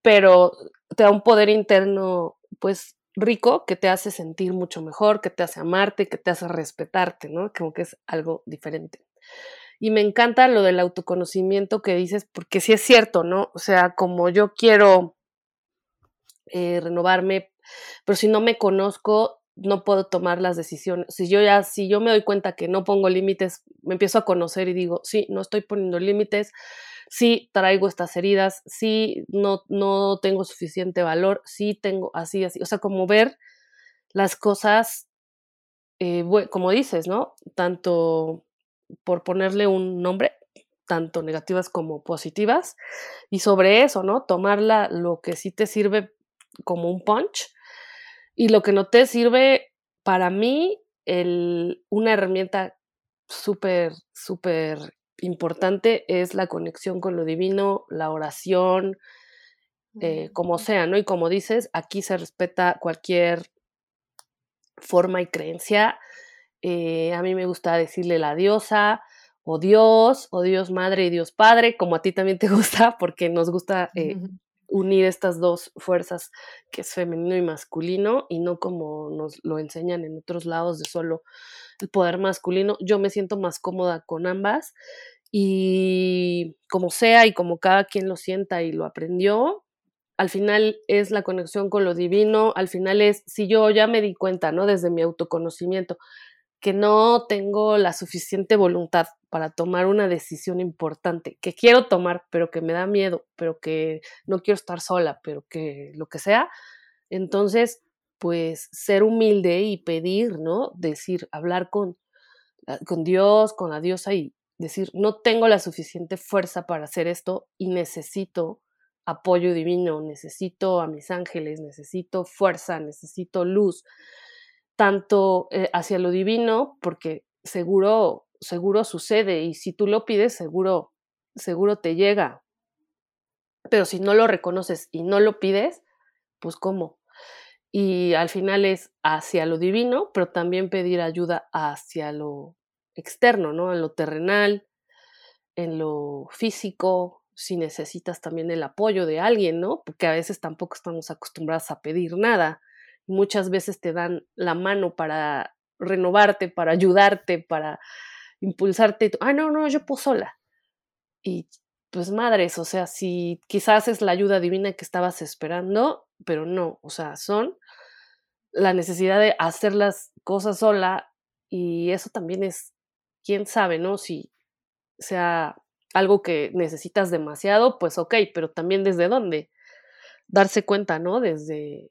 pero 0.00 0.52
te 0.96 1.04
da 1.04 1.10
un 1.10 1.22
poder 1.22 1.48
interno, 1.48 2.38
pues 2.58 2.96
rico 3.14 3.64
que 3.66 3.76
te 3.76 3.88
hace 3.88 4.10
sentir 4.10 4.52
mucho 4.52 4.82
mejor, 4.82 5.20
que 5.20 5.30
te 5.30 5.42
hace 5.42 5.60
amarte, 5.60 6.08
que 6.08 6.18
te 6.18 6.30
hace 6.30 6.48
respetarte, 6.48 7.28
¿no? 7.28 7.52
Como 7.52 7.72
que 7.72 7.82
es 7.82 7.98
algo 8.06 8.42
diferente. 8.46 9.04
Y 9.78 9.90
me 9.90 10.00
encanta 10.00 10.48
lo 10.48 10.62
del 10.62 10.80
autoconocimiento 10.80 11.82
que 11.82 11.94
dices, 11.94 12.26
porque 12.32 12.60
sí 12.60 12.72
es 12.72 12.80
cierto, 12.80 13.24
¿no? 13.24 13.50
O 13.54 13.58
sea, 13.58 13.94
como 13.94 14.28
yo 14.28 14.54
quiero 14.54 15.16
eh, 16.46 16.80
renovarme, 16.80 17.52
pero 18.04 18.16
si 18.16 18.28
no 18.28 18.40
me 18.40 18.58
conozco, 18.58 19.42
no 19.56 19.84
puedo 19.84 20.06
tomar 20.06 20.40
las 20.40 20.56
decisiones. 20.56 21.06
Si 21.08 21.28
yo 21.28 21.42
ya, 21.42 21.62
si 21.62 21.88
yo 21.88 22.00
me 22.00 22.10
doy 22.10 22.22
cuenta 22.22 22.54
que 22.54 22.68
no 22.68 22.84
pongo 22.84 23.08
límites, 23.08 23.64
me 23.82 23.94
empiezo 23.94 24.18
a 24.18 24.24
conocer 24.24 24.68
y 24.68 24.72
digo, 24.72 25.00
sí, 25.04 25.26
no 25.28 25.40
estoy 25.40 25.62
poniendo 25.62 25.98
límites, 25.98 26.52
sí 27.12 27.50
traigo 27.52 27.88
estas 27.88 28.16
heridas, 28.16 28.62
sí 28.64 29.26
no, 29.28 29.64
no 29.68 30.18
tengo 30.22 30.44
suficiente 30.44 31.02
valor, 31.02 31.42
sí 31.44 31.74
tengo 31.74 32.10
así, 32.14 32.42
así, 32.42 32.58
o 32.62 32.64
sea, 32.64 32.78
como 32.78 33.06
ver 33.06 33.36
las 34.14 34.34
cosas, 34.34 35.10
eh, 35.98 36.24
como 36.50 36.70
dices, 36.70 37.08
¿no? 37.08 37.34
Tanto 37.54 38.46
por 39.04 39.24
ponerle 39.24 39.66
un 39.66 40.00
nombre, 40.00 40.32
tanto 40.86 41.22
negativas 41.22 41.68
como 41.68 42.02
positivas, 42.02 42.76
y 43.28 43.40
sobre 43.40 43.82
eso, 43.82 44.02
¿no? 44.02 44.22
Tomarla 44.22 44.88
lo 44.90 45.20
que 45.20 45.36
sí 45.36 45.52
te 45.52 45.66
sirve 45.66 46.14
como 46.64 46.90
un 46.90 47.04
punch 47.04 47.52
y 48.34 48.48
lo 48.48 48.62
que 48.62 48.72
no 48.72 48.88
te 48.88 49.04
sirve, 49.04 49.70
para 50.02 50.30
mí, 50.30 50.80
el, 51.04 51.84
una 51.90 52.14
herramienta 52.14 52.74
súper, 53.28 53.92
súper 54.14 54.94
importante 55.22 56.04
es 56.08 56.34
la 56.34 56.46
conexión 56.46 57.00
con 57.00 57.16
lo 57.16 57.24
divino, 57.24 57.86
la 57.88 58.10
oración, 58.10 58.98
eh, 60.00 60.30
como 60.32 60.58
sea, 60.58 60.86
¿no? 60.86 60.96
Y 60.96 61.04
como 61.04 61.28
dices, 61.28 61.70
aquí 61.72 62.02
se 62.02 62.16
respeta 62.16 62.78
cualquier 62.80 63.42
forma 64.78 65.22
y 65.22 65.26
creencia. 65.26 65.98
Eh, 66.62 67.12
a 67.14 67.22
mí 67.22 67.34
me 67.34 67.46
gusta 67.46 67.76
decirle 67.76 68.18
la 68.18 68.34
diosa, 68.34 69.02
o 69.44 69.58
Dios, 69.58 70.28
o 70.30 70.42
Dios 70.42 70.70
Madre 70.70 71.06
y 71.06 71.10
Dios 71.10 71.32
Padre, 71.32 71.76
como 71.76 71.96
a 71.96 72.02
ti 72.02 72.12
también 72.12 72.38
te 72.38 72.48
gusta, 72.48 72.96
porque 72.98 73.28
nos 73.28 73.50
gusta 73.50 73.90
eh, 73.94 74.16
unir 74.66 75.04
estas 75.04 75.38
dos 75.38 75.72
fuerzas, 75.76 76.30
que 76.70 76.80
es 76.80 76.94
femenino 76.94 77.36
y 77.36 77.42
masculino, 77.42 78.26
y 78.28 78.40
no 78.40 78.58
como 78.58 79.10
nos 79.10 79.38
lo 79.42 79.58
enseñan 79.58 80.04
en 80.04 80.18
otros 80.18 80.46
lados 80.46 80.78
de 80.78 80.86
solo 80.88 81.22
el 81.80 81.90
poder 81.90 82.18
masculino. 82.18 82.76
Yo 82.80 82.98
me 82.98 83.10
siento 83.10 83.36
más 83.36 83.58
cómoda 83.58 84.02
con 84.06 84.26
ambas 84.26 84.72
y 85.32 86.56
como 86.70 86.90
sea 86.90 87.26
y 87.26 87.32
como 87.32 87.58
cada 87.58 87.84
quien 87.86 88.08
lo 88.08 88.16
sienta 88.16 88.62
y 88.62 88.70
lo 88.72 88.84
aprendió, 88.84 89.64
al 90.18 90.28
final 90.30 90.76
es 90.88 91.10
la 91.10 91.22
conexión 91.22 91.70
con 91.70 91.84
lo 91.84 91.94
divino, 91.94 92.52
al 92.54 92.68
final 92.68 93.00
es, 93.00 93.24
si 93.26 93.48
yo 93.48 93.70
ya 93.70 93.86
me 93.88 94.02
di 94.02 94.14
cuenta, 94.14 94.52
¿no? 94.52 94.66
Desde 94.66 94.90
mi 94.90 95.02
autoconocimiento, 95.02 95.98
que 96.60 96.74
no 96.74 97.26
tengo 97.26 97.78
la 97.78 97.92
suficiente 97.92 98.56
voluntad 98.56 99.06
para 99.30 99.50
tomar 99.50 99.86
una 99.86 100.06
decisión 100.08 100.60
importante, 100.60 101.38
que 101.40 101.54
quiero 101.54 101.86
tomar, 101.88 102.24
pero 102.30 102.50
que 102.50 102.60
me 102.60 102.74
da 102.74 102.86
miedo, 102.86 103.24
pero 103.36 103.58
que 103.58 104.02
no 104.26 104.40
quiero 104.42 104.56
estar 104.56 104.80
sola, 104.80 105.20
pero 105.24 105.44
que 105.48 105.92
lo 105.96 106.06
que 106.06 106.18
sea, 106.20 106.50
entonces, 107.10 107.82
pues 108.18 108.68
ser 108.72 109.02
humilde 109.02 109.62
y 109.62 109.78
pedir, 109.78 110.38
¿no? 110.38 110.72
Decir, 110.76 111.28
hablar 111.32 111.70
con, 111.70 111.96
con 112.86 113.04
Dios, 113.04 113.54
con 113.54 113.70
la 113.70 113.80
diosa 113.80 114.14
y 114.14 114.34
decir, 114.58 114.90
no 114.94 115.16
tengo 115.20 115.48
la 115.48 115.58
suficiente 115.58 116.16
fuerza 116.16 116.66
para 116.66 116.84
hacer 116.84 117.06
esto 117.06 117.48
y 117.58 117.68
necesito 117.68 118.60
apoyo 119.04 119.52
divino, 119.52 120.00
necesito 120.00 120.80
a 120.80 120.86
mis 120.86 121.10
ángeles, 121.10 121.60
necesito 121.60 122.24
fuerza, 122.24 122.78
necesito 122.78 123.44
luz, 123.44 123.84
tanto 124.76 125.48
eh, 125.50 125.68
hacia 125.72 125.98
lo 125.98 126.10
divino, 126.10 126.78
porque 126.80 127.24
seguro, 127.42 128.26
seguro 128.40 128.84
sucede 128.84 129.42
y 129.42 129.54
si 129.54 129.72
tú 129.72 129.86
lo 129.86 130.04
pides, 130.04 130.34
seguro, 130.34 130.92
seguro 131.34 131.76
te 131.76 131.94
llega. 131.94 132.42
Pero 133.70 133.84
si 133.84 134.00
no 134.00 134.14
lo 134.14 134.26
reconoces 134.26 134.88
y 134.92 135.02
no 135.02 135.20
lo 135.20 135.40
pides, 135.40 135.82
pues 136.38 136.56
cómo. 136.56 136.98
Y 137.70 138.14
al 138.14 138.28
final 138.28 138.64
es 138.64 138.92
hacia 139.02 139.46
lo 139.46 139.58
divino, 139.58 140.10
pero 140.12 140.28
también 140.28 140.68
pedir 140.68 141.00
ayuda 141.00 141.48
hacia 141.52 142.12
lo 142.12 142.56
externo, 142.94 143.52
¿no? 143.52 143.72
En 143.72 143.80
lo 143.80 143.92
terrenal, 143.92 144.66
en 145.56 145.78
lo 145.78 146.28
físico, 146.30 147.22
si 147.34 147.56
necesitas 147.56 148.20
también 148.20 148.50
el 148.50 148.62
apoyo 148.62 149.06
de 149.06 149.20
alguien, 149.20 149.60
¿no? 149.60 149.82
Porque 149.84 150.06
a 150.06 150.12
veces 150.12 150.40
tampoco 150.40 150.74
estamos 150.74 151.10
acostumbradas 151.10 151.70
a 151.70 151.80
pedir 151.80 152.16
nada. 152.16 152.60
Muchas 153.06 153.50
veces 153.50 153.80
te 153.80 153.92
dan 153.92 154.26
la 154.34 154.54
mano 154.54 154.94
para 154.94 155.56
renovarte, 155.78 156.48
para 156.48 156.72
ayudarte, 156.72 157.38
para 157.38 157.80
impulsarte. 158.40 159.10
Ah, 159.20 159.32
no, 159.32 159.50
no, 159.50 159.66
yo 159.68 159.84
puedo 159.84 160.00
sola. 160.00 160.38
Y 161.22 161.48
pues 161.90 162.10
madres, 162.10 162.58
o 162.58 162.64
sea, 162.64 162.86
si 162.86 163.40
quizás 163.48 163.86
es 163.86 164.00
la 164.00 164.12
ayuda 164.12 164.40
divina 164.40 164.72
que 164.72 164.84
estabas 164.84 165.20
esperando, 165.20 166.06
pero 166.24 166.46
no, 166.46 166.78
o 166.82 166.90
sea, 166.90 167.16
son 167.16 167.58
la 168.50 168.72
necesidad 168.72 169.20
de 169.20 169.36
hacer 169.38 169.74
las 169.74 170.10
cosas 170.24 170.58
sola 170.58 171.12
y 171.50 171.90
eso 171.90 172.08
también 172.10 172.44
es, 172.44 172.72
quién 173.24 173.46
sabe, 173.46 173.78
¿no? 173.78 173.98
Si 173.98 174.30
sea 174.98 175.56
algo 175.94 176.22
que 176.22 176.50
necesitas 176.54 177.10
demasiado, 177.10 177.78
pues 177.78 177.98
ok, 177.98 178.14
pero 178.34 178.50
también 178.50 178.84
desde 178.84 179.08
dónde. 179.08 179.50
Darse 180.28 180.64
cuenta, 180.64 180.98
¿no? 180.98 181.20
Desde 181.20 181.90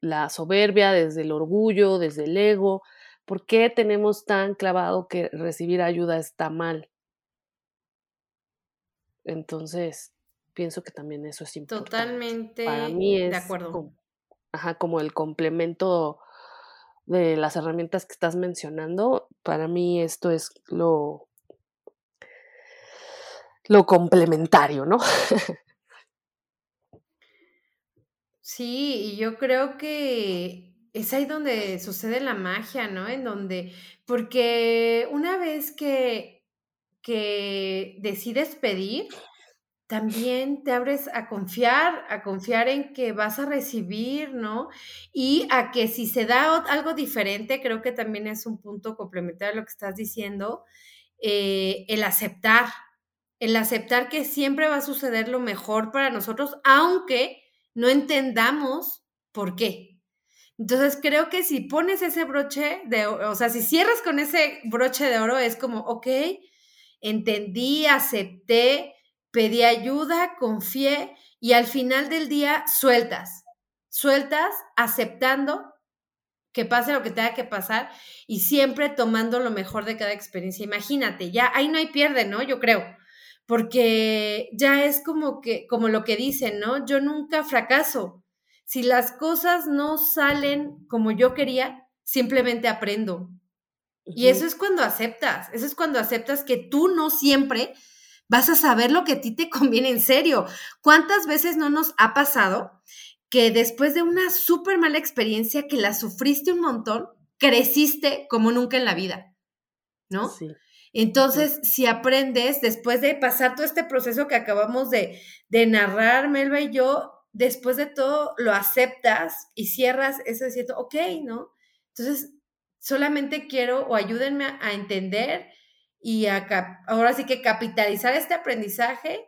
la 0.00 0.28
soberbia, 0.28 0.92
desde 0.92 1.22
el 1.22 1.32
orgullo, 1.32 1.98
desde 1.98 2.24
el 2.24 2.36
ego. 2.36 2.82
¿Por 3.24 3.44
qué 3.44 3.68
tenemos 3.68 4.24
tan 4.24 4.54
clavado 4.54 5.08
que 5.08 5.28
recibir 5.32 5.82
ayuda 5.82 6.18
está 6.18 6.48
mal? 6.48 6.88
Entonces, 9.24 10.14
pienso 10.54 10.82
que 10.82 10.92
también 10.92 11.26
eso 11.26 11.44
es 11.44 11.54
importante. 11.56 11.90
Totalmente 11.90 12.64
Para 12.64 12.88
mí 12.88 13.20
es 13.20 13.30
de 13.30 13.36
acuerdo. 13.36 13.72
Como, 13.72 13.96
ajá, 14.52 14.78
como 14.78 15.00
el 15.00 15.12
complemento 15.12 16.20
de 17.08 17.36
las 17.36 17.56
herramientas 17.56 18.06
que 18.06 18.12
estás 18.12 18.36
mencionando. 18.36 19.28
Para 19.42 19.66
mí 19.66 20.00
esto 20.02 20.30
es 20.30 20.50
lo 20.66 21.28
lo 23.64 23.84
complementario, 23.86 24.86
¿no? 24.86 24.98
Sí, 28.40 29.12
y 29.12 29.16
yo 29.18 29.36
creo 29.36 29.76
que 29.76 30.72
es 30.94 31.12
ahí 31.12 31.26
donde 31.26 31.78
sucede 31.78 32.18
la 32.18 32.32
magia, 32.32 32.88
¿no? 32.88 33.06
En 33.06 33.22
donde, 33.22 33.74
porque 34.06 35.06
una 35.12 35.36
vez 35.36 35.70
que, 35.70 36.42
que 37.02 37.96
decides 38.00 38.56
pedir, 38.56 39.06
también 39.88 40.62
te 40.64 40.72
abres 40.72 41.08
a 41.14 41.28
confiar, 41.28 42.04
a 42.10 42.22
confiar 42.22 42.68
en 42.68 42.92
que 42.92 43.12
vas 43.12 43.38
a 43.38 43.46
recibir, 43.46 44.34
¿no? 44.34 44.68
Y 45.14 45.48
a 45.50 45.70
que 45.70 45.88
si 45.88 46.06
se 46.06 46.26
da 46.26 46.58
algo 46.58 46.92
diferente, 46.92 47.62
creo 47.62 47.80
que 47.80 47.90
también 47.92 48.26
es 48.26 48.44
un 48.44 48.60
punto 48.60 48.96
complementario 48.96 49.54
a 49.54 49.56
lo 49.56 49.64
que 49.64 49.72
estás 49.72 49.94
diciendo, 49.96 50.64
eh, 51.22 51.86
el 51.88 52.04
aceptar, 52.04 52.66
el 53.40 53.56
aceptar 53.56 54.10
que 54.10 54.24
siempre 54.24 54.68
va 54.68 54.76
a 54.76 54.80
suceder 54.82 55.28
lo 55.28 55.40
mejor 55.40 55.90
para 55.90 56.10
nosotros, 56.10 56.58
aunque 56.64 57.42
no 57.72 57.88
entendamos 57.88 59.04
por 59.32 59.56
qué. 59.56 59.98
Entonces 60.58 60.98
creo 61.00 61.30
que 61.30 61.44
si 61.44 61.60
pones 61.60 62.02
ese 62.02 62.24
broche 62.24 62.82
de, 62.86 63.06
o 63.06 63.34
sea, 63.36 63.48
si 63.48 63.62
cierras 63.62 64.02
con 64.04 64.18
ese 64.18 64.60
broche 64.64 65.06
de 65.06 65.18
oro, 65.18 65.38
es 65.38 65.56
como, 65.56 65.80
ok, 65.80 66.08
entendí, 67.00 67.86
acepté, 67.86 68.94
pedí 69.30 69.62
ayuda, 69.62 70.36
confié 70.38 71.16
y 71.40 71.52
al 71.52 71.66
final 71.66 72.08
del 72.08 72.28
día 72.28 72.64
sueltas, 72.66 73.44
sueltas 73.88 74.54
aceptando 74.76 75.74
que 76.52 76.64
pase 76.64 76.92
lo 76.92 77.02
que 77.02 77.10
tenga 77.10 77.34
que 77.34 77.44
pasar 77.44 77.90
y 78.26 78.40
siempre 78.40 78.88
tomando 78.88 79.38
lo 79.38 79.50
mejor 79.50 79.84
de 79.84 79.96
cada 79.96 80.12
experiencia. 80.12 80.64
Imagínate, 80.64 81.30
ya 81.30 81.52
ahí 81.54 81.68
no 81.68 81.78
hay 81.78 81.86
pierde, 81.86 82.24
¿no? 82.24 82.42
Yo 82.42 82.58
creo 82.58 82.84
porque 83.48 84.50
ya 84.52 84.84
es 84.84 85.02
como 85.02 85.40
que, 85.40 85.66
como 85.68 85.88
lo 85.88 86.04
que 86.04 86.16
dicen, 86.16 86.60
¿no? 86.60 86.84
Yo 86.84 87.00
nunca 87.00 87.42
fracaso. 87.44 88.22
Si 88.66 88.82
las 88.82 89.12
cosas 89.12 89.66
no 89.66 89.96
salen 89.96 90.86
como 90.86 91.12
yo 91.12 91.32
quería, 91.32 91.88
simplemente 92.02 92.68
aprendo. 92.68 93.30
Y 94.04 94.28
eso 94.28 94.44
es 94.44 94.54
cuando 94.54 94.82
aceptas, 94.82 95.48
eso 95.54 95.64
es 95.64 95.74
cuando 95.74 95.98
aceptas 95.98 96.44
que 96.44 96.58
tú 96.58 96.88
no 96.88 97.08
siempre 97.08 97.72
vas 98.28 98.48
a 98.48 98.54
saber 98.54 98.92
lo 98.92 99.04
que 99.04 99.12
a 99.12 99.20
ti 99.20 99.34
te 99.34 99.50
conviene 99.50 99.90
en 99.90 100.00
serio. 100.00 100.46
¿Cuántas 100.80 101.26
veces 101.26 101.56
no 101.56 101.70
nos 101.70 101.94
ha 101.98 102.14
pasado 102.14 102.72
que 103.30 103.50
después 103.50 103.94
de 103.94 104.02
una 104.02 104.30
súper 104.30 104.78
mala 104.78 104.98
experiencia 104.98 105.66
que 105.66 105.76
la 105.76 105.94
sufriste 105.94 106.52
un 106.52 106.60
montón, 106.60 107.08
creciste 107.38 108.26
como 108.28 108.52
nunca 108.52 108.76
en 108.76 108.84
la 108.84 108.94
vida? 108.94 109.34
¿No? 110.08 110.28
Sí. 110.28 110.48
Entonces, 110.92 111.60
si 111.62 111.86
aprendes, 111.86 112.60
después 112.60 113.00
de 113.00 113.14
pasar 113.14 113.54
todo 113.54 113.64
este 113.64 113.84
proceso 113.84 114.26
que 114.26 114.34
acabamos 114.34 114.90
de, 114.90 115.20
narrar, 115.50 116.28
Melba 116.28 116.60
y 116.60 116.72
yo, 116.72 117.12
después 117.32 117.76
de 117.76 117.86
todo 117.86 118.34
lo 118.38 118.52
aceptas 118.52 119.48
y 119.54 119.66
cierras 119.66 120.16
eso 120.24 120.46
diciendo, 120.46 120.74
ok, 120.78 120.94
¿no? 121.22 121.50
Entonces, 121.94 122.32
solamente 122.78 123.46
quiero 123.48 123.86
o 123.86 123.94
ayúdenme 123.94 124.46
a, 124.46 124.72
entender 124.72 125.46
y 126.00 126.26
a 126.26 126.46
ahora 126.86 127.12
sí 127.12 127.24
que 127.24 127.42
capitalizar 127.42 128.14
este 128.14 128.34
aprendizaje 128.34 129.26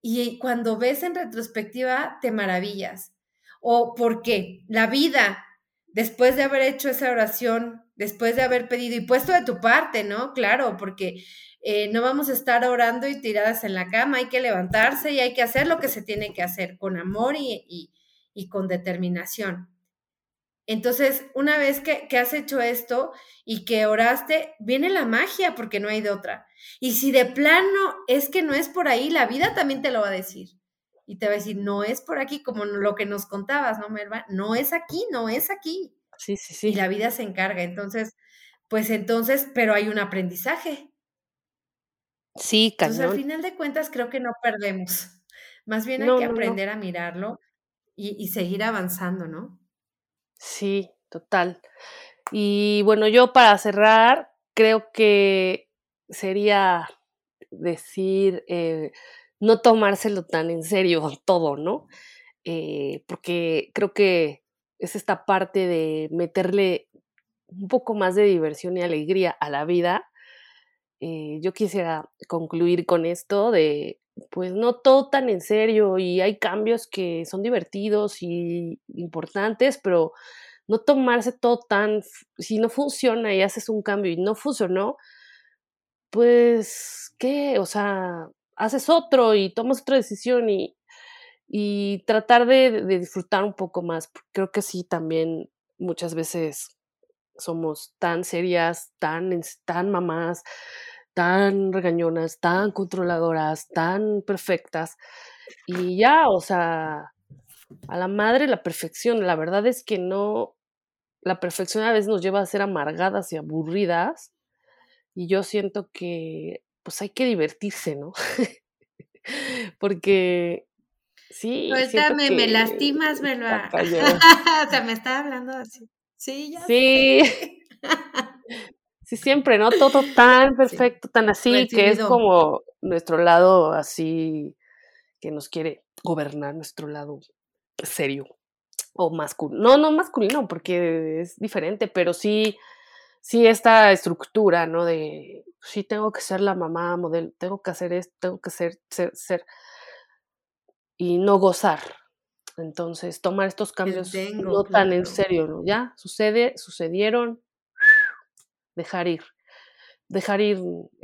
y 0.00 0.38
cuando 0.38 0.78
ves 0.78 1.02
en 1.02 1.14
retrospectiva 1.14 2.18
te 2.20 2.30
maravillas. 2.30 3.14
O 3.60 3.94
porque 3.94 4.64
la 4.68 4.86
vida, 4.86 5.44
después 5.86 6.36
de 6.36 6.42
haber 6.42 6.62
hecho 6.62 6.90
esa 6.90 7.10
oración 7.10 7.84
después 7.96 8.36
de 8.36 8.42
haber 8.42 8.68
pedido 8.68 8.96
y 8.96 9.06
puesto 9.06 9.32
de 9.32 9.44
tu 9.44 9.60
parte, 9.60 10.04
¿no? 10.04 10.32
Claro, 10.32 10.76
porque 10.76 11.24
eh, 11.62 11.90
no 11.92 12.02
vamos 12.02 12.28
a 12.28 12.32
estar 12.32 12.64
orando 12.64 13.08
y 13.08 13.20
tiradas 13.20 13.64
en 13.64 13.74
la 13.74 13.88
cama, 13.88 14.18
hay 14.18 14.26
que 14.26 14.40
levantarse 14.40 15.12
y 15.12 15.20
hay 15.20 15.34
que 15.34 15.42
hacer 15.42 15.66
lo 15.66 15.78
que 15.78 15.88
se 15.88 16.02
tiene 16.02 16.32
que 16.32 16.42
hacer 16.42 16.76
con 16.78 16.98
amor 16.98 17.36
y, 17.38 17.90
con 18.50 18.68
determinación. 18.68 19.68
Entonces, 20.66 21.26
una 21.34 21.58
vez 21.58 21.80
que, 21.80 22.08
que, 22.08 22.18
has 22.18 22.32
hecho 22.32 22.60
esto 22.60 23.12
y 23.44 23.64
que 23.64 23.86
oraste, 23.86 24.54
viene 24.58 24.88
la 24.88 25.04
magia 25.04 25.54
porque 25.54 25.78
no 25.78 25.88
hay 25.88 26.00
de 26.00 26.10
otra. 26.10 26.46
Y 26.80 26.92
si 26.92 27.12
de 27.12 27.26
plano 27.26 27.94
es 28.08 28.30
que 28.30 28.42
no 28.42 28.54
es 28.54 28.68
por 28.68 28.88
ahí, 28.88 29.10
la 29.10 29.26
vida 29.26 29.54
también 29.54 29.82
te 29.82 29.90
lo 29.90 30.00
va 30.00 30.08
a 30.08 30.12
decir. 30.12 30.48
Y 31.06 31.18
te 31.18 31.26
va 31.26 31.32
a 31.32 31.36
decir, 31.36 31.56
no 31.56 31.84
es 31.84 32.00
por 32.00 32.18
aquí, 32.18 32.42
como 32.42 32.64
lo 32.64 32.94
que 32.94 33.04
nos 33.04 33.26
contabas, 33.26 33.78
¿no, 33.78 33.90
Merva? 33.90 34.24
No 34.28 34.54
es 34.54 34.72
aquí, 34.72 35.04
no 35.10 35.28
es 35.28 35.50
aquí. 35.50 35.94
Sí, 36.16 36.36
sí, 36.36 36.54
sí. 36.54 36.68
Y 36.68 36.74
la 36.74 36.88
vida 36.88 37.10
se 37.10 37.22
encarga. 37.22 37.62
Entonces, 37.62 38.16
pues 38.68 38.88
entonces, 38.88 39.48
pero 39.54 39.74
hay 39.74 39.88
un 39.88 39.98
aprendizaje. 39.98 40.90
Sí, 42.36 42.74
cañón. 42.78 42.94
Entonces, 42.94 43.18
al 43.18 43.22
final 43.22 43.42
de 43.42 43.54
cuentas, 43.54 43.90
creo 43.90 44.08
que 44.08 44.20
no 44.20 44.32
perdemos. 44.42 45.10
Más 45.66 45.86
bien 45.86 46.02
hay 46.02 46.18
que 46.18 46.24
aprender 46.24 46.68
a 46.68 46.76
mirarlo 46.76 47.38
y, 47.96 48.28
seguir 48.28 48.62
avanzando, 48.62 49.28
¿no? 49.28 49.58
Sí, 50.44 50.90
total. 51.08 51.60
Y 52.32 52.82
bueno, 52.84 53.08
yo 53.08 53.32
para 53.32 53.56
cerrar, 53.58 54.30
creo 54.54 54.90
que 54.92 55.68
sería 56.08 56.88
decir, 57.50 58.44
eh, 58.48 58.92
no 59.40 59.60
tomárselo 59.62 60.26
tan 60.26 60.50
en 60.50 60.62
serio 60.64 61.10
todo, 61.26 61.56
¿no? 61.56 61.88
Eh, 62.44 63.04
porque 63.08 63.70
creo 63.74 63.94
que 63.94 64.44
es 64.78 64.96
esta 64.96 65.26
parte 65.26 65.66
de 65.68 66.08
meterle 66.12 66.88
un 67.48 67.68
poco 67.68 67.94
más 67.94 68.14
de 68.16 68.24
diversión 68.24 68.76
y 68.78 68.82
alegría 68.82 69.30
a 69.32 69.50
la 69.50 69.64
vida. 69.66 70.10
Eh, 71.06 71.38
yo 71.42 71.52
quisiera 71.52 72.08
concluir 72.28 72.86
con 72.86 73.04
esto 73.04 73.50
de, 73.50 74.00
pues 74.30 74.54
no 74.54 74.76
todo 74.76 75.10
tan 75.10 75.28
en 75.28 75.42
serio 75.42 75.98
y 75.98 76.22
hay 76.22 76.38
cambios 76.38 76.86
que 76.86 77.26
son 77.26 77.42
divertidos 77.42 78.22
y 78.22 78.80
importantes, 78.88 79.78
pero 79.84 80.14
no 80.66 80.78
tomarse 80.80 81.32
todo 81.32 81.60
tan, 81.68 82.00
si 82.38 82.56
no 82.58 82.70
funciona 82.70 83.34
y 83.34 83.42
haces 83.42 83.68
un 83.68 83.82
cambio 83.82 84.12
y 84.12 84.16
no 84.16 84.34
funcionó, 84.34 84.96
pues, 86.08 87.14
¿qué? 87.18 87.58
O 87.58 87.66
sea, 87.66 88.28
haces 88.56 88.88
otro 88.88 89.34
y 89.34 89.52
tomas 89.52 89.82
otra 89.82 89.96
decisión 89.96 90.48
y, 90.48 90.74
y 91.48 92.02
tratar 92.06 92.46
de, 92.46 92.86
disfrutar 92.86 93.44
un 93.44 93.52
poco 93.52 93.82
más. 93.82 94.10
Creo 94.32 94.50
que 94.50 94.62
sí, 94.62 94.84
también 94.84 95.50
muchas 95.76 96.14
veces 96.14 96.78
somos 97.36 97.94
tan 97.98 98.24
serias, 98.24 98.92
tan, 98.98 99.38
tan 99.64 99.90
mamás, 99.90 100.42
tan 101.14 101.72
regañonas, 101.72 102.40
tan 102.40 102.72
controladoras, 102.72 103.68
tan 103.68 104.22
perfectas. 104.26 104.96
Y 105.66 105.96
ya, 105.96 106.28
o 106.28 106.40
sea, 106.40 107.12
a 107.88 107.96
la 107.96 108.08
madre 108.08 108.46
la 108.46 108.62
perfección. 108.62 109.26
La 109.26 109.36
verdad 109.36 109.66
es 109.66 109.84
que 109.84 109.98
no, 109.98 110.56
la 111.22 111.40
perfección 111.40 111.84
a 111.84 111.92
veces 111.92 112.08
nos 112.08 112.20
lleva 112.20 112.40
a 112.40 112.46
ser 112.46 112.62
amargadas 112.62 113.32
y 113.32 113.36
aburridas. 113.36 114.32
Y 115.14 115.28
yo 115.28 115.42
siento 115.42 115.88
que 115.92 116.62
pues 116.82 117.00
hay 117.00 117.08
que 117.08 117.24
divertirse, 117.24 117.96
¿no? 117.96 118.12
Porque 119.78 120.66
sí. 121.30 121.70
Suéltame, 121.70 122.30
me 122.30 122.48
lastimas, 122.48 123.20
me 123.20 123.36
lo. 123.36 123.46
o 123.72 124.70
sea, 124.70 124.82
me 124.84 124.92
está 124.92 125.20
hablando 125.20 125.52
así. 125.52 125.88
Sí, 126.16 126.52
ya. 126.52 126.66
Sí. 126.66 127.22
sí, 129.04 129.16
siempre, 129.16 129.58
¿no? 129.58 129.70
Todo 129.70 130.02
tan 130.14 130.56
perfecto, 130.56 131.08
tan 131.08 131.28
así, 131.28 131.68
que 131.68 131.90
es 131.90 132.00
como 132.00 132.62
nuestro 132.80 133.18
lado 133.18 133.72
así 133.72 134.56
que 135.20 135.30
nos 135.30 135.48
quiere 135.48 135.84
gobernar, 136.02 136.54
nuestro 136.54 136.86
lado 136.86 137.20
serio 137.82 138.26
o 138.92 139.10
masculino. 139.10 139.62
No, 139.62 139.76
no 139.76 139.92
masculino, 139.92 140.46
porque 140.46 141.20
es 141.20 141.36
diferente, 141.38 141.88
pero 141.88 142.12
sí, 142.12 142.56
sí 143.20 143.46
esta 143.46 143.90
estructura, 143.92 144.66
¿no? 144.66 144.84
De 144.84 145.44
sí 145.60 145.82
tengo 145.82 146.12
que 146.12 146.20
ser 146.20 146.40
la 146.40 146.54
mamá 146.54 146.96
modelo, 146.96 147.32
tengo 147.38 147.62
que 147.62 147.70
hacer 147.70 147.92
esto, 147.92 148.14
tengo 148.20 148.40
que 148.40 148.50
ser, 148.50 148.78
ser, 148.90 149.10
ser 149.14 149.44
y 150.96 151.18
no 151.18 151.38
gozar. 151.38 151.80
Entonces, 152.56 153.20
tomar 153.20 153.48
estos 153.48 153.72
cambios 153.72 154.12
no 154.34 154.62
tan 154.62 154.92
en 154.92 155.06
serio, 155.06 155.48
¿no? 155.48 155.62
Ya, 155.64 155.92
sucede, 155.96 156.52
sucedieron, 156.56 157.42
dejar 158.76 159.08
ir. 159.08 159.22
Dejar 160.08 160.40
ir 160.40 160.58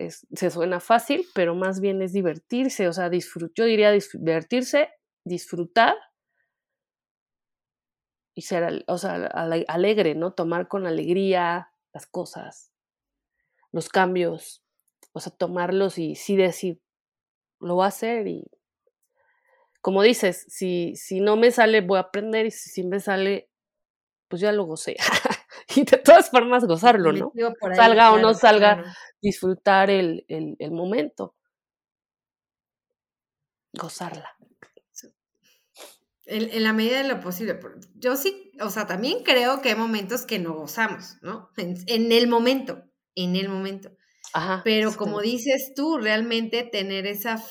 se 0.09 0.51
suena 0.51 0.79
fácil, 0.81 1.27
pero 1.35 1.55
más 1.55 1.81
bien 1.81 2.03
es 2.03 2.13
divertirse, 2.13 2.87
o 2.87 2.93
sea, 2.93 3.09
disfrut, 3.09 3.53
yo 3.55 3.65
diría 3.65 3.91
divertirse, 3.93 4.91
disfrutar 5.25 5.97
y 8.35 8.43
ser, 8.43 8.85
o 8.87 8.99
sea, 8.99 9.15
alegre, 9.69 10.15
¿no? 10.15 10.33
Tomar 10.33 10.69
con 10.69 10.87
alegría 10.87 11.73
las 11.93 12.07
cosas, 12.07 12.73
los 13.73 13.89
cambios, 13.89 14.63
o 15.13 15.21
sea, 15.21 15.33
tomarlos 15.33 15.99
y 15.99 16.15
sí 16.15 16.37
decir, 16.37 16.81
lo 17.61 17.77
voy 17.77 17.85
a 17.85 17.89
hacer 17.89 18.29
y 18.29 18.45
como 19.81 20.03
dices, 20.03 20.45
si, 20.49 20.95
si 20.97 21.21
no 21.21 21.37
me 21.37 21.51
sale, 21.51 21.81
voy 21.81 21.99
a 21.99 22.03
aprender 22.03 22.47
y 22.47 22.51
si, 22.51 22.85
me 22.85 23.01
sale, 23.01 23.51
pues 24.29 24.43
ya 24.43 24.53
lo 24.53 24.65
gocé. 24.65 24.97
y 25.77 25.85
de 25.85 25.99
todas 25.99 26.31
formas 26.31 26.65
gozarlo, 26.65 27.13
¿no? 27.13 27.33
salga 27.75 28.13
o 28.13 28.19
no 28.19 28.35
salga, 28.35 28.85
disfrutar 29.21 29.91
el, 29.91 30.25
el, 30.29 30.71
momento. 30.71 31.35
Gozarla. 33.73 34.37
En, 36.27 36.51
en, 36.51 36.63
la 36.63 36.73
medida 36.73 37.03
de 37.03 37.09
lo 37.09 37.21
posible. 37.21 37.59
Yo 37.95 38.17
sí, 38.17 38.53
o 38.61 38.71
sea, 38.71 38.87
también 38.87 39.23
creo 39.25 39.61
que 39.61 39.71
hay 39.71 39.75
momentos 39.75 40.27
que 40.27 40.39
no 40.39 40.55
gozamos, 40.55 41.17
¿no? 41.23 41.51
En, 41.57 41.77
en 41.87 42.13
el 42.13 42.29
momento, 42.29 42.85
en 43.15 43.37
el 43.37 43.49
momento. 43.49 43.91
Ajá, 44.33 44.63
Pero 44.65 44.97
como 44.97 45.21
dices 45.21 45.73
tú, 45.75 45.99
realmente 45.99 46.63
tener 46.63 47.07
esa, 47.07 47.43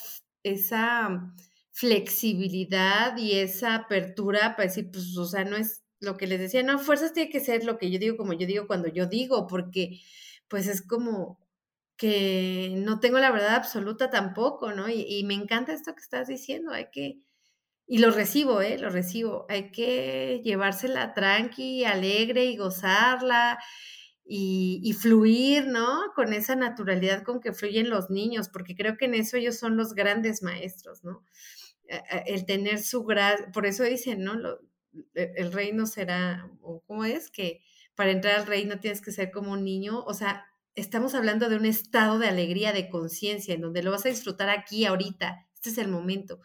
esa 0.43 1.34
flexibilidad 1.72 3.17
y 3.17 3.39
esa 3.39 3.76
apertura 3.76 4.55
para 4.55 4.67
decir, 4.70 4.89
pues, 4.91 5.17
o 5.17 5.26
sea, 5.26 5.43
no 5.43 5.57
es 5.57 5.84
lo 6.00 6.18
que 6.18 6.28
les 6.28 6.39
decía, 6.39 6.64
no, 6.64 6.80
fuerzas 6.80 7.14
tiene 7.14 7.30
que 7.30 7.39
ser 7.39 7.66
lo 7.66 7.78
que 7.78 7.91
yo 7.91 8.00
digo, 8.00 8.18
como 8.18 8.34
yo 8.34 8.47
digo 8.47 8.68
cuando 8.68 8.88
yo 8.88 9.08
digo, 9.08 9.47
porque 9.47 10.02
pues 10.47 10.68
es 10.68 10.82
como 10.82 11.39
que 11.97 12.74
no 12.78 13.00
tengo 13.00 13.20
la 13.20 13.32
verdad 13.32 13.56
absoluta 13.56 14.10
tampoco, 14.10 14.72
¿no? 14.72 14.89
Y, 14.89 15.06
y 15.08 15.24
me 15.26 15.34
encanta 15.34 15.74
esto 15.74 15.93
que 15.93 16.02
estás 16.02 16.28
diciendo, 16.28 16.72
hay 16.72 16.89
que, 16.91 17.20
y 17.91 17.97
lo 17.97 18.12
recibo, 18.12 18.62
¿eh? 18.62 18.78
Lo 18.78 18.91
recibo, 18.91 19.47
hay 19.50 19.72
que 19.72 20.41
llevársela 20.43 21.16
tranqui, 21.16 21.86
alegre 21.86 22.45
y 22.45 22.56
gozarla 22.56 23.58
y, 24.24 24.93
fluir, 24.93 25.66
¿no? 25.66 26.14
Con 26.16 26.34
esa 26.34 26.56
naturalidad 26.56 27.24
con 27.24 27.39
que 27.39 27.52
fluyen 27.52 27.89
los 27.89 28.12
niños, 28.12 28.47
porque 28.47 28.76
creo 28.76 28.95
que 28.95 29.06
en 29.06 29.16
eso 29.16 29.38
ellos 29.38 29.58
son 29.58 29.76
los 29.76 29.95
grandes 29.95 30.43
maestros, 30.43 31.04
¿no? 31.04 31.26
El 32.28 32.45
tener 32.45 32.80
su 32.80 33.04
grado, 33.06 33.45
por 33.52 33.66
eso 33.66 33.84
dicen, 33.84 34.24
¿no? 34.24 34.36
El 35.13 35.51
reino 35.51 35.85
será, 35.85 36.49
o 36.61 36.81
cómo 36.85 37.05
es, 37.05 37.29
que 37.29 37.61
para 37.95 38.11
entrar 38.11 38.35
al 38.39 38.47
reino 38.47 38.79
tienes 38.79 39.01
que 39.01 39.11
ser 39.11 39.31
como 39.31 39.51
un 39.51 39.63
niño, 39.63 40.03
o 40.05 40.13
sea, 40.13 40.45
estamos 40.75 41.15
hablando 41.15 41.49
de 41.49 41.57
un 41.57 41.65
estado 41.65 42.19
de 42.19 42.27
alegría, 42.27 42.71
de 42.71 42.89
conciencia, 42.89 43.53
en 43.53 43.61
donde 43.61 43.83
lo 43.83 43.91
vas 43.91 44.05
a 44.05 44.09
disfrutar 44.09 44.49
aquí, 44.49 44.85
ahorita, 44.85 45.45
este 45.59 45.71
es 45.71 45.77
el 45.77 45.89
momento. 45.89 46.39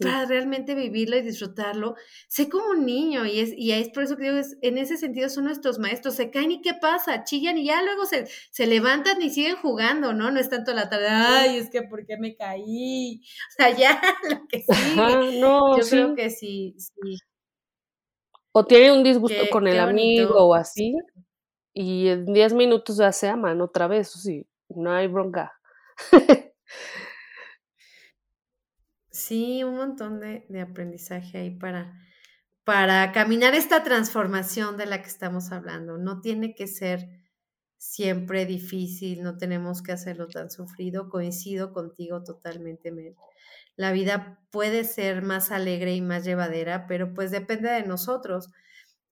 Para 0.00 0.24
realmente 0.24 0.74
vivirlo 0.74 1.16
y 1.16 1.22
disfrutarlo, 1.22 1.94
sé 2.26 2.48
como 2.48 2.70
un 2.70 2.86
niño 2.86 3.24
y 3.26 3.38
es, 3.38 3.52
y 3.54 3.70
es 3.72 3.90
por 3.90 4.02
eso 4.02 4.16
que 4.16 4.24
digo, 4.24 4.36
es, 4.36 4.56
en 4.62 4.78
ese 4.78 4.96
sentido 4.96 5.28
son 5.28 5.44
nuestros 5.44 5.78
maestros, 5.78 6.14
se 6.16 6.30
caen 6.30 6.50
y 6.50 6.62
qué 6.62 6.72
pasa, 6.74 7.22
chillan 7.22 7.58
y 7.58 7.66
ya 7.66 7.82
luego 7.82 8.06
se, 8.06 8.26
se 8.50 8.66
levantan 8.66 9.20
y 9.22 9.30
siguen 9.30 9.56
jugando, 9.56 10.12
¿no? 10.12 10.30
No 10.30 10.40
es 10.40 10.48
tanto 10.48 10.72
la 10.72 10.88
tarde, 10.88 11.06
ay, 11.08 11.58
es 11.58 11.70
que 11.70 11.82
¿por 11.82 12.04
qué 12.06 12.16
me 12.16 12.34
caí? 12.34 13.22
O 13.50 13.62
sea, 13.62 13.76
ya 13.76 14.00
lo 14.30 14.48
que 14.48 14.60
sí, 14.60 14.96
no, 15.38 15.78
yo 15.78 15.86
creo 15.86 16.14
que 16.14 16.30
sí, 16.30 16.74
sí. 16.78 17.18
O 18.58 18.64
tiene 18.64 18.90
un 18.90 19.04
disgusto 19.04 19.50
con 19.52 19.68
el 19.68 19.78
amigo 19.78 20.46
o 20.46 20.54
así, 20.54 20.96
y 21.74 22.08
en 22.08 22.24
10 22.24 22.54
minutos 22.54 22.96
ya 22.96 23.12
se 23.12 23.28
aman 23.28 23.60
otra 23.60 23.86
vez, 23.86 24.16
o 24.16 24.18
sí, 24.18 24.46
no 24.70 24.90
hay 24.92 25.08
bronca. 25.08 25.52
Sí, 29.10 29.64
un 29.64 29.76
montón 29.76 30.20
de, 30.20 30.60
aprendizaje 30.60 31.38
ahí 31.38 31.50
para, 31.50 31.98
para 32.64 33.12
caminar 33.12 33.54
esta 33.54 33.82
transformación 33.82 34.76
de 34.76 34.84
la 34.84 35.00
que 35.00 35.08
estamos 35.08 35.52
hablando. 35.52 35.96
No 35.96 36.20
tiene 36.20 36.54
que 36.54 36.66
ser 36.66 37.08
siempre 37.78 38.44
difícil, 38.44 39.22
no 39.22 39.38
tenemos 39.38 39.82
que 39.82 39.92
hacerlo 39.92 40.28
tan 40.28 40.50
sufrido. 40.50 41.08
Coincido 41.08 41.72
contigo 41.72 42.24
totalmente, 42.24 42.92
Mel. 42.92 43.16
La 43.76 43.92
vida 43.92 44.40
puede 44.50 44.84
ser 44.84 45.22
más 45.22 45.50
alegre 45.50 45.94
y 45.94 46.00
más 46.00 46.24
llevadera, 46.24 46.86
pero 46.86 47.12
pues 47.14 47.30
depende 47.30 47.70
de 47.70 47.84
nosotros. 47.84 48.50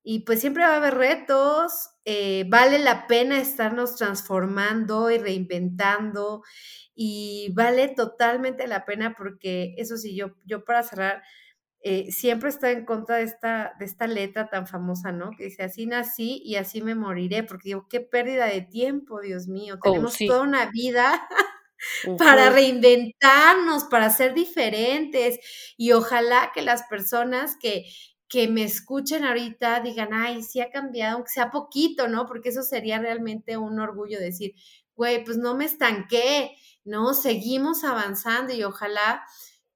Y 0.02 0.20
pues 0.20 0.40
siempre 0.40 0.64
va 0.64 0.74
a 0.74 0.76
haber 0.76 0.94
retos, 0.94 1.90
eh, 2.04 2.44
vale 2.48 2.78
la 2.78 3.06
pena 3.06 3.40
estarnos 3.40 3.96
transformando 3.96 5.10
y 5.10 5.18
reinventando 5.18 6.42
y 6.94 7.52
vale 7.54 7.88
totalmente 7.88 8.66
la 8.66 8.84
pena 8.84 9.14
porque 9.16 9.74
eso 9.78 9.96
sí, 9.96 10.14
yo, 10.14 10.34
yo 10.44 10.64
para 10.64 10.82
cerrar, 10.82 11.22
eh, 11.80 12.10
siempre 12.12 12.50
estoy 12.50 12.72
en 12.72 12.84
contra 12.84 13.16
de 13.16 13.24
esta, 13.24 13.74
de 13.78 13.84
esta 13.86 14.06
letra 14.06 14.48
tan 14.48 14.66
famosa, 14.66 15.12
¿no? 15.12 15.30
Que 15.36 15.44
dice, 15.44 15.64
así 15.64 15.86
nací 15.86 16.40
y 16.44 16.56
así 16.56 16.82
me 16.82 16.94
moriré, 16.94 17.42
porque 17.42 17.70
digo, 17.70 17.86
qué 17.88 18.00
pérdida 18.00 18.46
de 18.46 18.62
tiempo, 18.62 19.20
Dios 19.20 19.48
mío, 19.48 19.76
oh, 19.76 19.90
tenemos 19.90 20.16
toda 20.18 20.42
una 20.42 20.70
vida 20.70 21.26
para 22.18 22.50
reinventarnos, 22.50 23.84
para 23.84 24.10
ser 24.10 24.34
diferentes 24.34 25.38
y 25.76 25.92
ojalá 25.92 26.52
que 26.54 26.62
las 26.62 26.84
personas 26.84 27.56
que, 27.60 27.86
que 28.28 28.48
me 28.48 28.64
escuchen 28.64 29.24
ahorita 29.24 29.80
digan, 29.80 30.10
ay, 30.12 30.42
sí 30.42 30.60
ha 30.60 30.70
cambiado, 30.70 31.16
aunque 31.16 31.30
sea 31.30 31.50
poquito, 31.50 32.08
¿no? 32.08 32.26
Porque 32.26 32.48
eso 32.50 32.62
sería 32.62 32.98
realmente 32.98 33.56
un 33.56 33.78
orgullo 33.80 34.18
decir, 34.18 34.54
güey, 34.96 35.24
pues 35.24 35.36
no 35.36 35.54
me 35.54 35.64
estanqué, 35.64 36.56
¿no? 36.84 37.14
Seguimos 37.14 37.84
avanzando 37.84 38.52
y 38.52 38.62
ojalá 38.64 39.24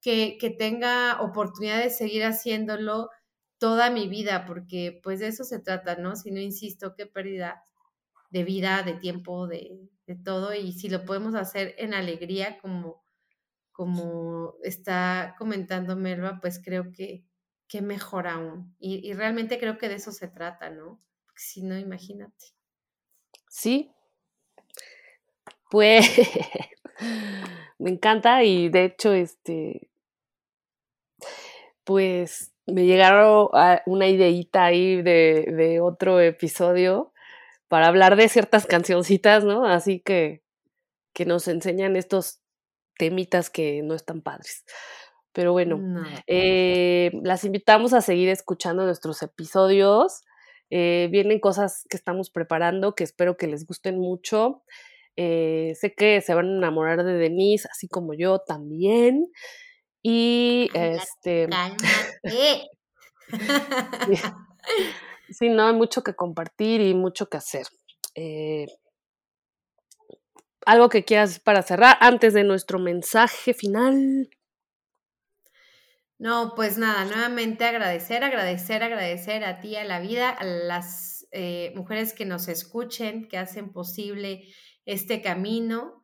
que, 0.01 0.57
tenga 0.59 1.21
oportunidad 1.21 1.83
de 1.83 1.91
seguir 1.91 2.25
haciéndolo 2.25 3.11
toda 3.59 3.91
mi 3.91 4.09
vida, 4.09 4.45
porque 4.47 5.01
pues 5.03 5.21
de 5.21 5.29
eso 5.29 5.45
se 5.45 5.59
trata, 5.59 5.97
¿no? 5.97 6.17
Si 6.17 6.31
no 6.31 6.41
insisto, 6.41 6.95
qué 6.97 7.07
pérdida 7.07 7.65
de 8.31 8.45
vida, 8.45 8.83
de 8.83 8.95
tiempo, 8.95 9.47
de, 9.47 9.79
de 10.07 10.15
todo, 10.17 10.55
y 10.55 10.73
si 10.73 10.89
lo 10.89 11.05
podemos 11.05 11.35
hacer 11.35 11.75
en 11.79 11.95
alegría, 11.95 12.59
como, 12.59 13.03
como 13.73 14.55
está 14.63 15.35
comentando 15.39 15.97
Melba, 15.97 16.39
pues 16.41 16.61
creo 16.65 16.93
que, 16.93 17.25
que 17.69 17.83
mejor 17.83 18.27
aún. 18.27 18.75
Y, 18.79 19.09
y 19.09 19.13
realmente 19.13 19.59
creo 19.59 19.79
que 19.79 19.89
de 19.89 19.97
eso 19.97 20.13
se 20.13 20.29
trata, 20.29 20.71
¿no? 20.71 21.01
Porque 21.27 21.43
si 21.43 21.63
no, 21.63 21.79
imagínate. 21.79 22.47
Sí. 23.49 23.93
Pues 25.71 26.09
me 27.79 27.91
encanta 27.91 28.43
y 28.43 28.69
de 28.69 28.85
hecho, 28.85 29.13
este, 29.13 29.91
pues 31.85 32.53
me 32.67 32.85
llegaron 32.85 33.49
a 33.55 33.83
una 33.87 34.09
ideita 34.09 34.67
ahí 34.67 35.01
de, 35.03 35.47
de, 35.57 35.81
otro 35.81 36.21
episodio 36.21 37.13
para 37.69 37.87
hablar 37.87 38.17
de 38.17 38.29
ciertas 38.29 38.67
cancioncitas, 38.67 39.45
¿no? 39.45 39.67
Así 39.67 40.01
que, 40.01 40.43
que 41.13 41.25
nos 41.25 41.49
enseñan 41.49 41.97
estos 41.97 42.41
temitas 42.99 43.51
que 43.51 43.83
no 43.83 43.95
están 43.95 44.23
padres. 44.23 44.65
Pero 45.33 45.53
bueno, 45.53 45.79
eh, 46.27 47.13
las 47.23 47.45
invitamos 47.45 47.93
a 47.93 48.01
seguir 48.01 48.29
escuchando 48.29 48.85
nuestros 48.85 49.23
episodios. 49.23 50.23
Eh, 50.71 51.09
vienen 51.13 51.39
cosas 51.39 51.85
que 51.89 51.97
estamos 51.97 52.31
preparando 52.31 52.95
que 52.95 53.05
espero 53.05 53.37
que 53.37 53.47
les 53.47 53.65
gusten 53.65 53.99
mucho. 53.99 54.65
Eh, 55.17 55.75
sé 55.79 55.95
que 55.95 56.21
se 56.23 56.35
van 56.35 56.47
a 56.47 56.57
enamorar 56.57 57.05
de 57.05 57.15
Denise, 57.15 57.69
así 57.71 57.87
como 57.89 58.15
yo 58.15 58.41
también. 58.41 59.31
Y 60.03 60.71
este. 60.75 61.49
sí, 65.31 65.49
no, 65.49 65.67
hay 65.67 65.75
mucho 65.75 66.03
que 66.03 66.15
compartir 66.15 66.81
y 66.81 66.95
mucho 66.95 67.29
que 67.29 67.37
hacer. 67.37 67.67
Eh, 68.15 68.67
algo 70.67 70.89
que 70.89 71.05
quieras 71.05 71.41
para 71.41 71.63
cerrar 71.63 71.97
antes 72.01 72.35
de 72.35 72.45
nuestro 72.45 72.79
mensaje 72.79 73.55
final. 73.55 74.29
No, 76.19 76.55
pues 76.57 76.79
nada, 76.79 77.05
nuevamente 77.05 77.65
agradecer, 77.65 78.25
agradecer, 78.25 78.83
agradecer 78.83 79.45
a 79.45 79.61
ti, 79.61 79.77
a 79.77 79.85
la 79.85 80.01
vida, 80.01 80.31
a 80.31 80.45
las 80.45 81.27
eh, 81.31 81.73
mujeres 81.77 82.13
que 82.13 82.25
nos 82.25 82.49
escuchen, 82.49 83.29
que 83.29 83.39
hacen 83.39 83.73
posible 83.73 84.43
este 84.85 85.23
camino. 85.23 86.03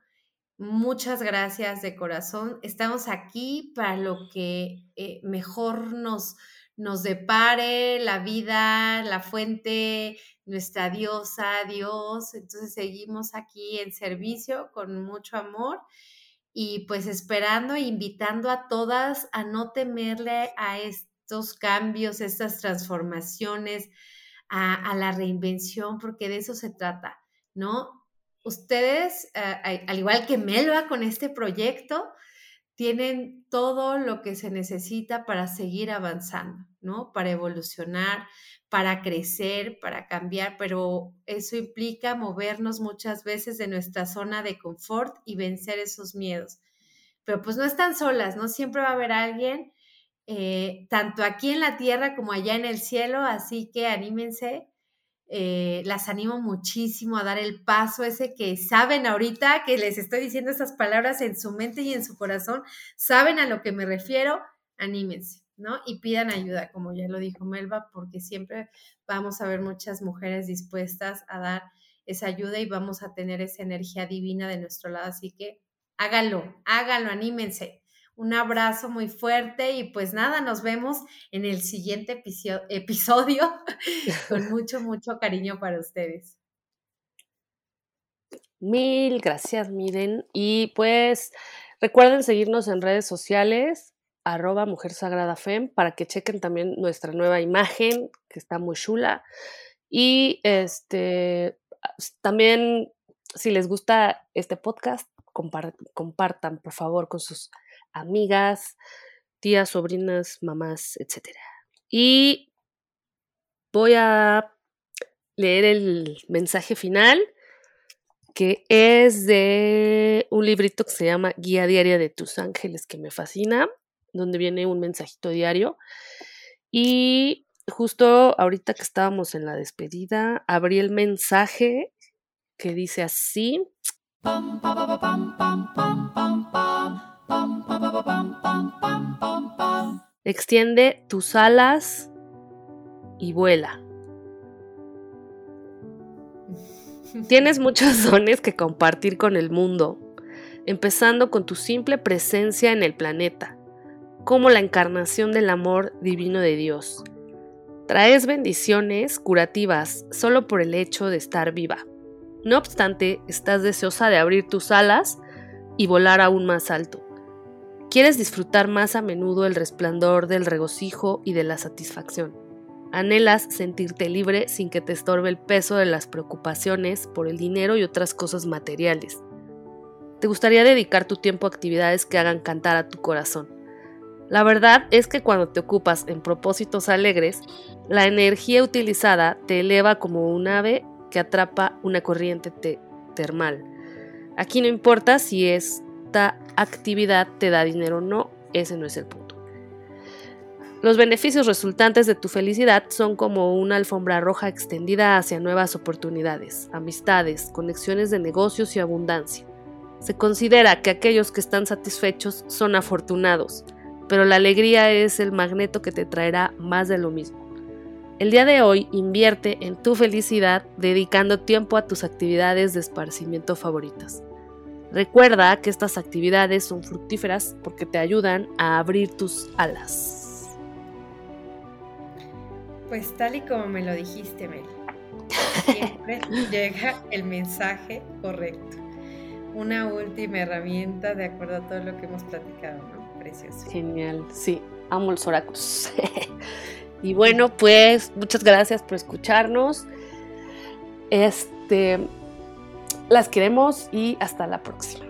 Muchas 0.57 1.20
gracias 1.20 1.83
de 1.83 1.97
corazón. 1.97 2.61
Estamos 2.62 3.09
aquí 3.09 3.72
para 3.75 3.97
lo 3.97 4.29
que 4.33 4.87
eh, 4.95 5.20
mejor 5.25 5.93
nos, 5.93 6.37
nos 6.77 7.03
depare 7.03 8.01
la 8.01 8.18
vida, 8.18 9.03
la 9.03 9.20
fuente, 9.20 10.18
nuestra 10.45 10.91
diosa, 10.91 11.64
Dios. 11.68 12.35
Entonces 12.35 12.75
seguimos 12.75 13.35
aquí 13.35 13.79
en 13.79 13.93
servicio 13.93 14.70
con 14.72 15.05
mucho 15.05 15.37
amor 15.37 15.81
y 16.53 16.87
pues 16.87 17.07
esperando 17.07 17.75
e 17.75 17.81
invitando 17.81 18.51
a 18.51 18.68
todas 18.68 19.29
a 19.33 19.45
no 19.45 19.72
temerle 19.72 20.53
a 20.57 20.79
estos 20.79 21.55
cambios, 21.55 22.20
estas 22.20 22.61
transformaciones, 22.61 23.89
a, 24.49 24.95
la 24.95 25.11
reinvención, 25.11 25.99
porque 25.99 26.29
de 26.29 26.37
eso 26.37 26.55
se 26.55 26.70
trata, 26.70 27.18
¿no? 27.55 28.05
ustedes, 28.45 29.31
eh, 29.35 29.85
al 29.89 29.99
igual 29.99 30.27
que 30.27 30.39
Melba 30.39 30.87
con 30.87 31.03
este 31.03 31.29
proyecto, 31.29 32.12
tienen 32.75 33.47
todo 33.51 33.99
lo 33.99 34.22
que 34.22 34.35
se 34.35 34.51
necesita 34.51 35.25
para 35.25 35.47
seguir 35.47 35.91
avanzando, 35.91 36.66
¿no? 36.81 37.12
Para 37.12 37.31
evolucionar, 37.31 38.27
para 38.68 39.03
crecer, 39.03 39.79
para 39.81 40.07
cambiar, 40.09 40.57
pero 40.59 41.14
eso 41.27 41.57
implica 41.57 42.16
movernos 42.16 42.81
muchas 42.81 43.22
veces 43.22 43.59
de 43.59 43.68
nuestra 43.68 44.07
zona 44.07 44.43
de 44.43 44.59
confort 44.59 45.16
y 45.25 45.37
vencer 45.37 45.79
esos 45.79 46.14
miedos. 46.14 46.59
Pero 47.25 47.43
pues 47.43 47.57
no 47.57 47.64
están 47.64 47.97
solas, 47.97 48.37
¿no? 48.37 48.49
Siempre 48.49 48.83
va 48.83 48.89
a 48.89 48.93
haber 48.95 49.12
alguien, 49.12 49.72
eh, 50.27 50.87
tanto 50.91 51.22
aquí 51.22 51.51
en 51.51 51.61
la 51.61 51.77
tierra 51.77 52.16
como 52.16 52.33
allá 52.33 52.57
en 52.57 52.64
el 52.64 52.79
cielo, 52.79 53.18
así 53.20 53.70
que 53.72 53.87
anímense, 53.87 54.68
eh, 55.29 55.83
las 55.87 56.09
animo 56.09 56.41
muchísimo 56.41 57.16
a 57.16 57.25
dar 57.25 57.39
el 57.39 57.62
paso 57.64 58.05
ese 58.05 58.35
que 58.35 58.57
saben 58.57 59.07
ahorita, 59.07 59.64
que 59.64 59.79
les 59.79 59.99
estoy 59.99 60.20
diciendo 60.20 60.51
estas 60.51 60.72
palabras 60.72 61.20
en 61.20 61.39
su 61.39 61.53
mente 61.53 61.83
y 61.83 61.95
en 61.95 62.05
su 62.05 62.16
corazón, 62.16 62.62
saben 62.97 63.39
a 63.39 63.47
lo 63.47 63.62
que 63.62 63.72
me 63.72 63.87
refiero, 63.87 64.41
anímense, 64.77 65.43
¿no? 65.57 65.79
Y 65.87 66.01
pidan 66.01 66.31
ayuda, 66.31 66.70
como 66.72 66.93
ya 66.95 67.09
lo 67.09 67.18
dijo 67.18 67.45
Melba, 67.45 67.91
porque 67.93 68.20
siempre 68.20 68.68
vamos 69.07 69.41
a 69.41 69.47
ver 69.47 69.61
muchas 69.61 70.03
mujeres 70.03 70.47
dispuestas 70.47 71.25
a 71.29 71.39
dar 71.39 71.62
esa 72.07 72.27
ayuda 72.27 72.59
y 72.59 72.66
vamos 72.66 73.03
a 73.03 73.14
tener 73.14 73.41
esa 73.41 73.62
energía 73.62 74.07
divina 74.07 74.49
de 74.49 74.59
nuestro 74.59 74.91
lado, 74.91 75.07
así 75.07 75.31
que 75.33 75.61
háganlo, 75.97 76.55
háganlo, 76.64 77.11
anímense. 77.11 77.84
Un 78.17 78.33
abrazo 78.33 78.89
muy 78.89 79.09
fuerte 79.09 79.73
y 79.73 79.91
pues 79.93 80.15
nada, 80.15 80.41
nos 80.41 80.62
vemos 80.62 80.99
en 81.33 81.45
el 81.45 81.62
siguiente 81.62 82.23
episodio 82.69 83.53
con 84.29 84.49
mucho, 84.51 84.81
mucho 84.81 85.19
cariño 85.19 85.59
para 85.59 85.81
ustedes. 85.81 86.39
Mil 88.61 89.21
gracias, 89.21 89.71
miren. 89.71 90.27
Y 90.33 90.73
pues 90.77 91.33
recuerden 91.81 92.23
seguirnos 92.23 92.69
en 92.69 92.81
redes 92.81 93.07
sociales, 93.07 93.95
arroba 94.23 94.65
Mujer 94.65 94.93
Sagrada 94.93 95.37
Fem, 95.37 95.69
para 95.69 95.93
que 95.93 96.07
chequen 96.07 96.41
también 96.41 96.77
nuestra 96.79 97.12
nueva 97.12 97.41
imagen, 97.41 98.11
que 98.29 98.39
está 98.39 98.59
muy 98.59 98.77
chula. 98.77 99.25
Y 99.91 100.41
este 100.45 101.59
también, 102.23 102.93
si 103.35 103.51
les 103.51 103.69
gusta 103.69 104.27
este 104.35 104.57
podcast, 104.57 105.09
compartan, 105.33 106.59
por 106.59 106.73
favor, 106.73 107.09
con 107.09 107.21
sus 107.21 107.51
amigas, 107.95 108.76
tías, 109.40 109.70
sobrinas, 109.70 110.38
mamás, 110.42 110.97
etc. 110.99 111.28
Y 111.88 112.53
voy 113.72 113.95
a 113.95 114.53
leer 115.36 115.64
el 115.64 116.18
mensaje 116.28 116.76
final, 116.76 117.20
que 118.34 118.64
es 118.68 119.26
de 119.26 120.26
un 120.30 120.45
librito 120.45 120.84
que 120.84 120.90
se 120.90 121.07
llama 121.07 121.32
Guía 121.36 121.66
Diaria 121.66 121.99
de 121.99 122.11
tus 122.11 122.38
Ángeles, 122.38 122.86
que 122.86 122.99
me 122.99 123.11
fascina, 123.11 123.68
donde 124.12 124.38
viene 124.38 124.66
un 124.66 124.80
mensajito 124.80 125.28
diario. 125.30 125.76
Y 126.70 127.47
justo 127.70 128.38
ahorita 128.38 128.74
que 128.74 128.82
estábamos 128.82 129.34
en 129.34 129.45
la 129.45 129.55
despedida, 129.55 130.45
abrí 130.47 130.78
el 130.78 130.90
mensaje 130.90 131.92
que 132.57 132.74
dice 132.74 133.03
así. 133.03 133.68
Extiende 140.25 141.05
tus 141.09 141.37
alas 141.37 142.11
y 143.18 143.33
vuela. 143.33 143.81
Tienes 147.29 147.59
muchos 147.59 148.11
dones 148.11 148.41
que 148.41 148.57
compartir 148.57 149.18
con 149.18 149.37
el 149.37 149.51
mundo, 149.51 149.99
empezando 150.66 151.31
con 151.31 151.47
tu 151.47 151.55
simple 151.55 151.99
presencia 151.99 152.72
en 152.72 152.83
el 152.83 152.95
planeta, 152.95 153.57
como 154.25 154.51
la 154.51 154.61
encarnación 154.61 155.33
del 155.33 155.51
amor 155.51 155.93
divino 156.01 156.41
de 156.41 156.57
Dios. 156.57 157.05
Traes 157.87 158.25
bendiciones 158.25 159.18
curativas 159.18 160.07
solo 160.11 160.47
por 160.47 160.62
el 160.62 160.72
hecho 160.72 161.09
de 161.09 161.18
estar 161.18 161.53
viva. 161.53 161.85
No 162.43 162.57
obstante, 162.57 163.20
estás 163.29 163.62
deseosa 163.62 164.09
de 164.09 164.16
abrir 164.16 164.49
tus 164.49 164.70
alas 164.70 165.18
y 165.77 165.87
volar 165.87 166.22
aún 166.22 166.47
más 166.47 166.70
alto. 166.70 167.04
Quieres 167.95 168.18
disfrutar 168.18 168.66
más 168.66 168.97
a 168.97 169.03
menudo 169.03 169.47
el 169.47 169.55
resplandor 169.55 170.26
del 170.26 170.47
regocijo 170.47 171.22
y 171.24 171.32
de 171.32 171.45
la 171.45 171.59
satisfacción. 171.59 172.34
Anhelas 172.90 173.47
sentirte 173.51 174.09
libre 174.09 174.49
sin 174.49 174.68
que 174.68 174.80
te 174.80 174.92
estorbe 174.92 175.28
el 175.28 175.38
peso 175.38 175.76
de 175.76 175.86
las 175.86 176.09
preocupaciones 176.09 177.07
por 177.07 177.28
el 177.28 177.36
dinero 177.36 177.76
y 177.76 177.84
otras 177.84 178.12
cosas 178.12 178.47
materiales. 178.47 179.22
Te 180.18 180.26
gustaría 180.26 180.64
dedicar 180.64 181.05
tu 181.05 181.14
tiempo 181.14 181.47
a 181.47 181.51
actividades 181.51 182.05
que 182.05 182.18
hagan 182.18 182.40
cantar 182.40 182.76
a 182.76 182.88
tu 182.88 183.01
corazón. 183.01 183.49
La 184.28 184.42
verdad 184.42 184.88
es 184.90 185.07
que 185.07 185.22
cuando 185.22 185.51
te 185.51 185.61
ocupas 185.61 186.05
en 186.09 186.20
propósitos 186.20 186.88
alegres, 186.88 187.42
la 187.88 188.07
energía 188.07 188.64
utilizada 188.64 189.38
te 189.47 189.61
eleva 189.61 190.01
como 190.01 190.34
un 190.34 190.49
ave 190.49 190.84
que 191.12 191.20
atrapa 191.20 191.78
una 191.84 192.01
corriente 192.01 192.53
termal. 193.14 193.62
Aquí 194.36 194.61
no 194.61 194.66
importa 194.66 195.20
si 195.20 195.47
actividad 196.57 197.29
te 197.39 197.51
da 197.51 197.65
dinero 197.65 197.99
o 197.99 198.01
no, 198.01 198.31
ese 198.53 198.77
no 198.77 198.87
es 198.87 198.97
el 198.97 199.07
punto. 199.07 199.35
Los 200.83 200.99
beneficios 200.99 201.47
resultantes 201.47 202.07
de 202.07 202.15
tu 202.15 202.29
felicidad 202.29 202.85
son 202.89 203.17
como 203.17 203.59
una 203.59 203.77
alfombra 203.77 204.21
roja 204.21 204.49
extendida 204.49 205.17
hacia 205.17 205.41
nuevas 205.41 205.75
oportunidades, 205.75 206.69
amistades, 206.73 207.49
conexiones 207.55 208.11
de 208.11 208.19
negocios 208.19 208.77
y 208.77 208.81
abundancia. 208.81 209.47
Se 210.01 210.15
considera 210.15 210.83
que 210.83 210.91
aquellos 210.91 211.33
que 211.33 211.41
están 211.41 211.67
satisfechos 211.67 212.45
son 212.49 212.77
afortunados, 212.77 213.65
pero 214.11 214.27
la 214.27 214.37
alegría 214.37 214.91
es 214.91 215.21
el 215.21 215.33
magneto 215.33 215.81
que 215.81 215.93
te 215.93 216.05
traerá 216.05 216.53
más 216.59 216.89
de 216.89 216.99
lo 216.99 217.11
mismo. 217.11 217.43
El 218.19 218.31
día 218.31 218.45
de 218.45 218.61
hoy 218.61 218.87
invierte 218.93 219.57
en 219.62 219.77
tu 219.77 219.95
felicidad 219.95 220.65
dedicando 220.77 221.41
tiempo 221.41 221.79
a 221.79 221.87
tus 221.87 222.05
actividades 222.05 222.75
de 222.75 222.81
esparcimiento 222.81 223.57
favoritas. 223.57 224.23
Recuerda 224.95 225.57
que 225.61 225.70
estas 225.70 225.99
actividades 225.99 226.66
son 226.66 226.84
fructíferas 226.84 227.57
porque 227.64 227.84
te 227.84 227.99
ayudan 227.99 228.47
a 228.59 228.78
abrir 228.78 229.11
tus 229.11 229.51
alas. 229.57 230.57
Pues 232.88 233.12
tal 233.16 233.34
y 233.34 233.40
como 233.40 233.66
me 233.66 233.82
lo 233.82 233.92
dijiste, 233.92 234.47
Mel, 234.47 234.62
siempre 235.64 236.20
llega 236.49 237.03
el 237.11 237.24
mensaje 237.24 238.03
correcto. 238.22 238.76
Una 239.53 239.92
última 239.92 240.38
herramienta 240.38 241.16
de 241.16 241.24
acuerdo 241.24 241.57
a 241.57 241.61
todo 241.66 241.80
lo 241.80 241.97
que 241.97 242.07
hemos 242.07 242.22
platicado, 242.22 242.78
¿no? 242.95 243.18
Precioso. 243.18 243.68
Genial, 243.72 244.24
sí, 244.30 244.62
amo 244.90 245.11
los 245.11 245.26
oráculos. 245.26 245.92
y 247.03 247.14
bueno, 247.14 247.49
pues 247.57 248.12
muchas 248.14 248.45
gracias 248.45 248.80
por 248.80 248.95
escucharnos. 248.95 249.86
Este 251.11 251.99
las 253.09 253.28
queremos 253.28 253.88
y 253.92 254.16
hasta 254.20 254.47
la 254.47 254.62
próxima. 254.62 255.05